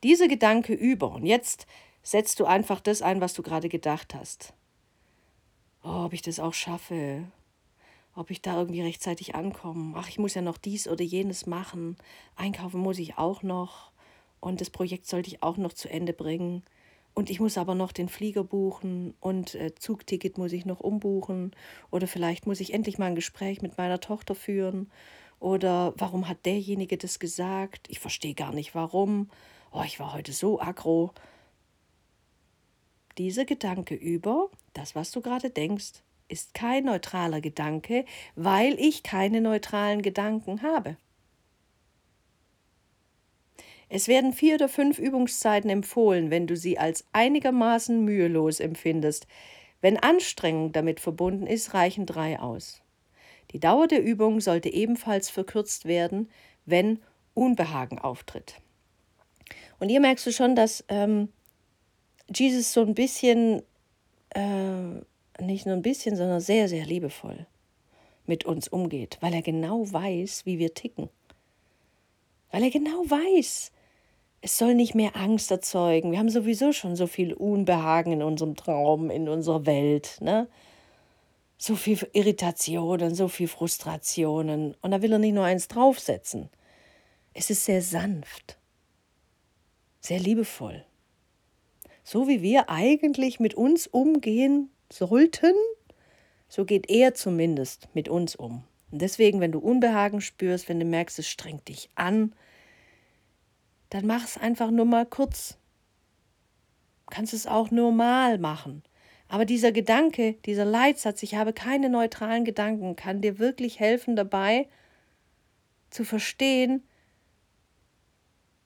Dieser 0.03 0.29
Gedanke 0.29 0.75
über, 0.75 1.11
und 1.11 1.27
jetzt 1.27 1.67
setzt 2.03 2.39
du 2.39 2.45
einfach 2.45 2.81
das 2.81 3.03
ein, 3.03 3.21
was 3.21 3.33
du 3.33 3.43
gerade 3.43 3.69
gedacht 3.69 4.15
hast. 4.15 4.53
Oh, 5.83 6.05
ob 6.05 6.13
ich 6.13 6.23
das 6.23 6.39
auch 6.39 6.55
schaffe, 6.55 7.25
ob 8.15 8.31
ich 8.31 8.41
da 8.43 8.59
irgendwie 8.59 8.83
rechtzeitig 8.83 9.35
ankomme. 9.35 9.95
Ach, 9.97 10.09
ich 10.09 10.19
muss 10.19 10.35
ja 10.35 10.43
noch 10.43 10.57
dies 10.57 10.87
oder 10.87 11.03
jenes 11.03 11.47
machen. 11.47 11.97
Einkaufen 12.37 12.81
muss 12.81 12.99
ich 12.99 13.19
auch 13.19 13.43
noch. 13.43 13.91
Und 14.41 14.61
das 14.61 14.71
Projekt 14.71 15.07
sollte 15.07 15.29
ich 15.29 15.43
auch 15.43 15.57
noch 15.57 15.73
zu 15.73 15.89
Ende 15.89 16.13
bringen. 16.13 16.63
Und 17.15 17.31
ich 17.31 17.41
muss 17.41 17.57
aber 17.57 17.75
noch 17.75 17.93
den 17.93 18.09
Flieger 18.09 18.45
buchen 18.45 19.15
und 19.21 19.55
äh, 19.55 19.75
Zugticket 19.75 20.37
muss 20.37 20.53
ich 20.53 20.67
noch 20.67 20.81
umbuchen 20.81 21.53
oder 21.91 22.07
vielleicht 22.07 22.47
muss 22.47 22.61
ich 22.61 22.75
endlich 22.75 22.99
mal 22.99 23.07
ein 23.07 23.15
Gespräch 23.15 23.63
mit 23.63 23.79
meiner 23.79 24.01
Tochter 24.01 24.35
führen 24.35 24.91
oder 25.39 25.95
warum 25.97 26.29
hat 26.29 26.45
derjenige 26.45 26.97
das 26.97 27.19
gesagt? 27.19 27.87
Ich 27.89 28.01
verstehe 28.01 28.35
gar 28.35 28.53
nicht 28.53 28.75
warum. 28.75 29.31
Oh, 29.73 29.83
ich 29.85 30.01
war 30.01 30.13
heute 30.13 30.33
so 30.33 30.61
aggro. 30.61 31.13
Dieser 33.19 33.45
Gedanke 33.45 33.95
über 33.95 34.51
das, 34.73 34.95
was 34.95 35.11
du 35.13 35.21
gerade 35.21 35.51
denkst, 35.51 36.03
ist 36.29 36.55
kein 36.55 36.87
neutraler 36.87 37.41
Gedanke, 37.41 38.05
weil 38.35 38.79
ich 38.81 39.03
keine 39.03 39.41
neutralen 39.41 40.03
Gedanken 40.03 40.63
habe. 40.63 40.97
Es 43.95 44.09
werden 44.09 44.33
vier 44.33 44.57
oder 44.57 44.69
fünf 44.69 44.99
Übungszeiten 44.99 45.71
empfohlen, 45.71 46.33
wenn 46.33 46.49
du 46.49 46.57
sie 46.57 46.81
als 46.81 47.05
einigermaßen 47.13 48.05
mühelos 48.05 48.59
empfindest. 48.59 49.29
Wenn 49.81 49.97
Anstrengung 49.97 50.73
damit 50.73 50.99
verbunden 50.99 51.47
ist, 51.47 51.75
reichen 51.75 52.05
drei 52.05 52.41
aus. 52.41 52.83
Die 53.53 53.61
Dauer 53.61 53.87
der 53.87 54.03
Übung 54.03 54.41
sollte 54.41 54.69
ebenfalls 54.69 55.31
verkürzt 55.31 55.85
werden, 55.85 56.29
wenn 56.67 56.99
Unbehagen 57.35 58.01
auftritt. 58.01 58.57
Und 59.79 59.91
hier 59.91 60.01
merkst 60.01 60.27
du 60.27 60.33
schon, 60.33 60.57
dass 60.57 60.85
ähm, 60.89 61.29
Jesus 62.35 62.73
so 62.73 62.81
ein 62.81 62.95
bisschen, 62.95 63.63
äh, 64.31 65.05
nicht 65.41 65.67
nur 65.67 65.77
ein 65.77 65.83
bisschen, 65.83 66.17
sondern 66.17 66.41
sehr, 66.41 66.69
sehr 66.69 66.85
liebevoll 66.85 67.47
mit 68.27 68.45
uns 68.45 68.67
umgeht, 68.67 69.19
weil 69.21 69.35
er 69.35 69.43
genau 69.43 69.85
weiß, 69.93 70.47
wie 70.47 70.59
wir 70.59 70.75
ticken. 70.75 71.11
Weil 72.51 72.65
er 72.65 72.71
genau 72.71 73.05
weiß, 73.09 73.71
es 74.45 74.59
soll 74.59 74.75
nicht 74.75 74.95
mehr 74.95 75.17
Angst 75.17 75.51
erzeugen. 75.51 76.13
Wir 76.13 76.19
haben 76.19 76.29
sowieso 76.29 76.73
schon 76.73 76.97
so 76.97 77.07
viel 77.07 77.33
Unbehagen 77.33 78.13
in 78.13 78.23
unserem 78.23 78.57
Traum, 78.57 79.09
in 79.09 79.27
unserer 79.27 79.65
Welt. 79.65 80.19
Ne? 80.21 80.49
So 81.57 81.77
viel 81.77 81.99
Irritationen, 82.13 83.15
so 83.15 83.29
viel 83.29 83.49
Frustrationen. 83.49 84.77
Und 84.83 84.91
da 84.91 85.01
will 85.01 85.13
er 85.13 85.19
nicht 85.19 85.33
nur 85.33 85.45
eins 85.45 85.67
draufsetzen. 85.69 86.51
Es 87.33 87.49
ist 87.49 87.65
sehr 87.65 87.81
sanft, 87.81 88.59
sehr 90.01 90.21
liebevoll. 90.21 90.85
So 92.03 92.29
wie 92.29 92.43
wir 92.43 92.69
eigentlich 92.69 93.41
mit 93.41 93.55
uns 93.55 93.87
umgehen 93.87 94.69
sollten, 94.93 95.55
so 96.49 96.67
geht 96.67 96.91
er 96.91 97.15
zumindest 97.15 97.89
mit 97.95 98.11
uns 98.11 98.37
um. 98.37 98.63
Und 98.91 99.01
deswegen, 99.01 99.41
wenn 99.41 99.53
du 99.53 99.59
Unbehagen 99.59 100.21
spürst, 100.21 100.69
wenn 100.69 100.81
du 100.81 100.85
merkst, 100.85 101.19
es 101.19 101.29
strengt 101.29 101.67
dich 101.69 101.89
an, 101.95 102.35
dann 103.95 104.09
mach 104.09 104.25
es 104.25 104.37
einfach 104.37 104.73
nur 104.73 104.87
mal 104.87 105.07
kurz. 105.07 105.57
Du 107.07 107.15
kannst 107.15 107.33
es 107.33 107.47
auch 107.47 107.71
normal 107.71 108.39
machen. 108.39 108.83
Aber 109.29 109.45
dieser 109.45 109.71
Gedanke, 109.71 110.33
dieser 110.47 110.65
Leitsatz, 110.65 111.23
ich 111.23 111.37
habe 111.37 111.53
keine 111.53 111.89
neutralen 111.89 112.45
Gedanken, 112.45 112.97
kann 112.97 113.21
dir 113.21 113.39
wirklich 113.39 113.79
helfen 113.79 114.17
dabei 114.17 114.69
zu 115.91 116.05
verstehen, 116.05 116.83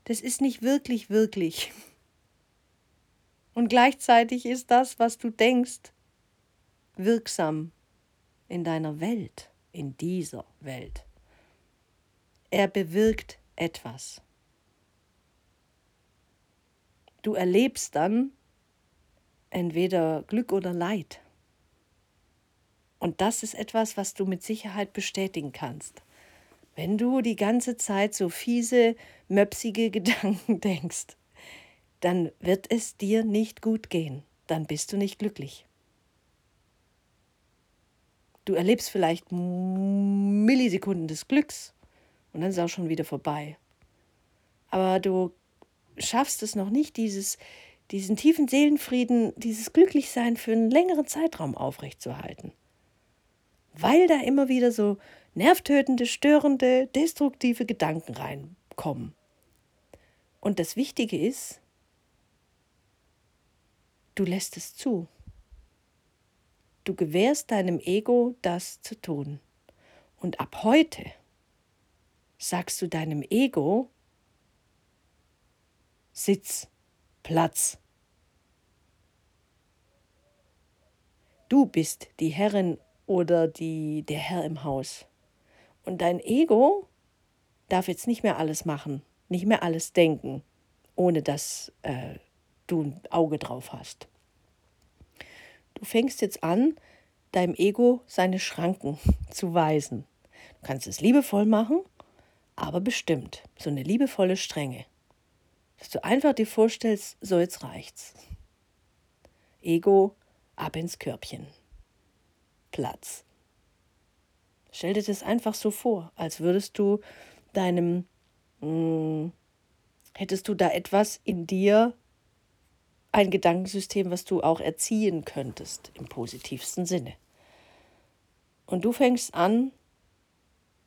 das 0.05 0.23
ist 0.23 0.41
nicht 0.41 0.63
wirklich, 0.63 1.11
wirklich. 1.11 1.73
Und 3.53 3.69
gleichzeitig 3.69 4.47
ist 4.47 4.71
das, 4.71 4.99
was 4.99 5.19
du 5.19 5.29
denkst, 5.29 5.93
wirksam 6.97 7.73
in 8.49 8.65
deiner 8.65 8.99
Welt, 8.99 9.51
in 9.73 9.95
dieser 9.99 10.47
Welt. 10.61 11.05
Er 12.51 12.67
bewirkt 12.67 13.39
etwas. 13.57 14.23
Du 17.29 17.35
erlebst 17.35 17.95
dann 17.95 18.33
entweder 19.51 20.25
Glück 20.29 20.51
oder 20.51 20.73
Leid. 20.73 21.21
Und 22.99 23.21
das 23.21 23.43
ist 23.43 23.53
etwas, 23.53 23.99
was 23.99 24.15
du 24.15 24.25
mit 24.25 24.43
Sicherheit 24.43 24.95
bestätigen 24.95 25.53
kannst. 25.53 26.01
Wenn 26.75 26.97
du 26.97 27.21
die 27.21 27.37
ganze 27.37 27.77
Zeit 27.77 28.15
so 28.15 28.31
fiese, 28.31 28.97
möpsige 29.29 29.91
Gedanken 29.99 30.63
denkst, 30.63 31.19
dann 32.01 32.33
wird 32.41 32.73
es 32.73 32.97
dir 32.97 33.25
nicht 33.25 33.61
gut 33.61 33.91
gehen, 33.91 34.23
dann 34.47 34.65
bist 34.65 34.91
du 34.95 34.97
nicht 34.97 35.19
glücklich. 35.19 35.67
Du 38.47 38.55
erlebst 38.55 38.89
vielleicht 38.89 39.33
Millisekunden 39.33 41.09
des 41.09 41.29
Glücks 41.29 41.75
und 42.33 42.41
dann 42.41 42.49
ist 42.49 42.59
auch 42.59 42.69
schon 42.69 42.89
wieder 42.89 43.05
vorbei. 43.05 43.59
Aber 44.71 44.99
du 44.99 45.35
schaffst 46.01 46.43
es 46.43 46.55
noch 46.55 46.71
nicht, 46.71 46.97
dieses, 46.97 47.39
diesen 47.91 48.17
tiefen 48.17 48.49
Seelenfrieden, 48.49 49.33
dieses 49.37 49.73
Glücklichsein 49.73 50.37
für 50.37 50.53
einen 50.53 50.71
längeren 50.71 51.07
Zeitraum 51.07 51.57
aufrechtzuerhalten. 51.57 52.53
Weil 53.75 54.07
da 54.09 54.21
immer 54.23 54.49
wieder 54.49 54.73
so 54.73 54.99
nervtötende, 55.35 56.07
störende, 56.07 56.89
destruktive 56.89 57.65
Gedanken 57.65 58.15
reinkommen. 58.15 59.15
Und 60.41 60.59
das 60.59 60.77
Wichtige 60.77 61.19
ist, 61.19 61.61
du 64.15 64.25
lässt 64.25 64.57
es 64.57 64.75
zu. 64.75 65.07
Du 66.85 66.95
gewährst 66.95 67.51
deinem 67.51 67.79
Ego, 67.81 68.35
das 68.43 68.81
zu 68.83 69.01
tun. 69.01 69.41
Und 70.17 70.41
ab 70.41 70.63
heute 70.65 71.05
sagst 72.39 72.81
du 72.81 72.89
deinem 72.89 73.23
Ego, 73.23 73.91
Sitz, 76.21 76.67
Platz. 77.23 77.79
Du 81.49 81.65
bist 81.65 82.09
die 82.19 82.31
Herrin 82.31 82.77
oder 83.07 83.47
die, 83.47 84.03
der 84.03 84.19
Herr 84.19 84.45
im 84.45 84.65
Haus. 84.65 85.07
Und 85.85 86.01
dein 86.03 86.19
Ego 86.19 86.89
darf 87.69 87.87
jetzt 87.87 88.09
nicht 88.09 88.25
mehr 88.25 88.37
alles 88.37 88.65
machen, 88.65 89.03
nicht 89.29 89.47
mehr 89.47 89.63
alles 89.63 89.93
denken, 89.93 90.43
ohne 90.97 91.23
dass 91.23 91.73
äh, 91.83 92.17
du 92.67 92.83
ein 92.83 93.01
Auge 93.11 93.39
drauf 93.39 93.73
hast. 93.73 94.09
Du 95.75 95.85
fängst 95.85 96.21
jetzt 96.21 96.43
an, 96.43 96.75
deinem 97.31 97.55
Ego 97.55 98.03
seine 98.09 98.41
Schranken 98.41 98.99
zu 99.31 99.55
weisen. 99.55 100.05
Du 100.61 100.67
kannst 100.67 100.89
es 100.89 101.01
liebevoll 101.01 101.47
machen, 101.47 101.85
aber 102.57 102.81
bestimmt, 102.81 103.45
so 103.57 103.71
eine 103.71 103.85
liebevolle 103.85 104.37
Strenge. 104.37 104.85
Dass 105.79 105.91
du 105.91 106.03
einfach 106.03 106.35
dir 106.35 106.47
vorstellst, 106.47 107.17
so 107.21 107.39
jetzt 107.39 107.63
reicht's. 107.63 108.15
Ego, 109.63 110.17
ab 110.57 110.77
ins 110.77 110.99
Körbchen. 110.99 111.47
Platz. 112.73 113.25
Stell 114.73 114.93
dir 114.93 115.03
das 115.03 115.23
einfach 115.23 115.55
so 115.55 115.71
vor, 115.71 116.13
als 116.15 116.41
würdest 116.41 116.79
du 116.79 117.01
deinem, 117.53 118.07
mh, 118.61 118.69
hm, 118.69 119.33
hättest 120.15 120.49
du 120.49 120.55
da 120.55 120.71
etwas 120.71 121.21
in 121.25 121.47
dir, 121.47 121.95
ein 123.11 123.31
Gedankensystem, 123.31 124.11
was 124.11 124.25
du 124.25 124.43
auch 124.43 124.61
erziehen 124.61 125.25
könntest, 125.25 125.93
im 125.95 126.07
positivsten 126.07 126.87
Sinne. 126.87 127.15
Und 128.67 128.85
du 128.85 128.93
fängst 128.93 129.33
an, 129.33 129.73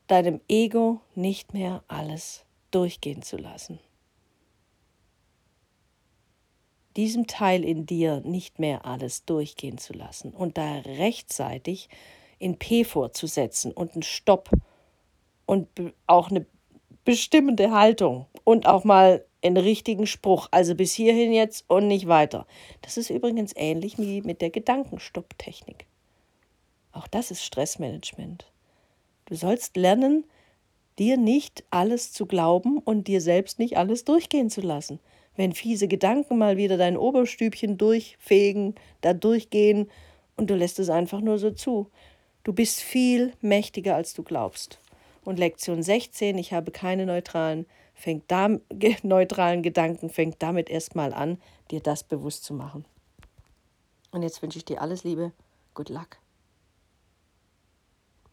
deinem 0.07 0.39
Ego 0.47 1.01
nicht 1.15 1.53
mehr 1.53 1.83
alles 1.87 2.45
durchgehen 2.69 3.21
zu 3.23 3.37
lassen 3.37 3.79
diesem 6.97 7.27
Teil 7.27 7.63
in 7.63 7.85
dir 7.85 8.21
nicht 8.21 8.59
mehr 8.59 8.85
alles 8.85 9.25
durchgehen 9.25 9.77
zu 9.77 9.93
lassen 9.93 10.31
und 10.31 10.57
da 10.57 10.79
rechtzeitig 10.79 11.89
in 12.39 12.57
P 12.57 12.83
vorzusetzen 12.83 13.71
und 13.71 13.93
einen 13.93 14.03
Stopp 14.03 14.49
und 15.45 15.67
auch 16.07 16.29
eine 16.29 16.45
bestimmende 17.05 17.71
Haltung 17.71 18.25
und 18.43 18.67
auch 18.67 18.83
mal 18.83 19.25
einen 19.43 19.57
richtigen 19.57 20.05
Spruch, 20.05 20.47
also 20.51 20.75
bis 20.75 20.93
hierhin 20.93 21.33
jetzt 21.33 21.65
und 21.67 21.87
nicht 21.87 22.07
weiter. 22.07 22.45
Das 22.81 22.97
ist 22.97 23.09
übrigens 23.09 23.53
ähnlich 23.55 23.97
wie 23.97 24.21
mit 24.21 24.41
der 24.41 24.49
Gedankenstopptechnik. 24.49 25.85
Auch 26.91 27.07
das 27.07 27.31
ist 27.31 27.43
Stressmanagement. 27.43 28.51
Du 29.25 29.35
sollst 29.35 29.77
lernen, 29.77 30.25
dir 30.99 31.17
nicht 31.17 31.63
alles 31.71 32.11
zu 32.11 32.25
glauben 32.25 32.77
und 32.77 33.07
dir 33.07 33.21
selbst 33.21 33.59
nicht 33.59 33.77
alles 33.77 34.03
durchgehen 34.03 34.49
zu 34.49 34.61
lassen 34.61 34.99
wenn 35.35 35.53
fiese 35.53 35.87
Gedanken 35.87 36.37
mal 36.37 36.57
wieder 36.57 36.77
dein 36.77 36.97
Oberstübchen 36.97 37.77
durchfegen, 37.77 38.75
da 39.01 39.13
durchgehen 39.13 39.89
und 40.37 40.49
du 40.49 40.55
lässt 40.55 40.79
es 40.79 40.89
einfach 40.89 41.21
nur 41.21 41.37
so 41.37 41.51
zu. 41.51 41.89
Du 42.43 42.53
bist 42.53 42.79
viel 42.79 43.33
mächtiger, 43.41 43.95
als 43.95 44.13
du 44.13 44.23
glaubst. 44.23 44.79
Und 45.23 45.37
Lektion 45.37 45.83
16, 45.83 46.37
ich 46.37 46.53
habe 46.53 46.71
keine 46.71 47.05
neutralen, 47.05 47.65
fängt 47.93 48.23
da, 48.29 48.49
neutralen 49.03 49.61
Gedanken, 49.61 50.09
fängt 50.09 50.41
damit 50.41 50.69
erstmal 50.69 51.13
an, 51.13 51.39
dir 51.69 51.79
das 51.79 52.03
bewusst 52.03 52.43
zu 52.43 52.53
machen. 52.53 52.85
Und 54.11 54.23
jetzt 54.23 54.41
wünsche 54.41 54.57
ich 54.57 54.65
dir 54.65 54.81
alles 54.81 55.03
Liebe. 55.03 55.31
Good 55.73 55.89
luck. 55.89 56.20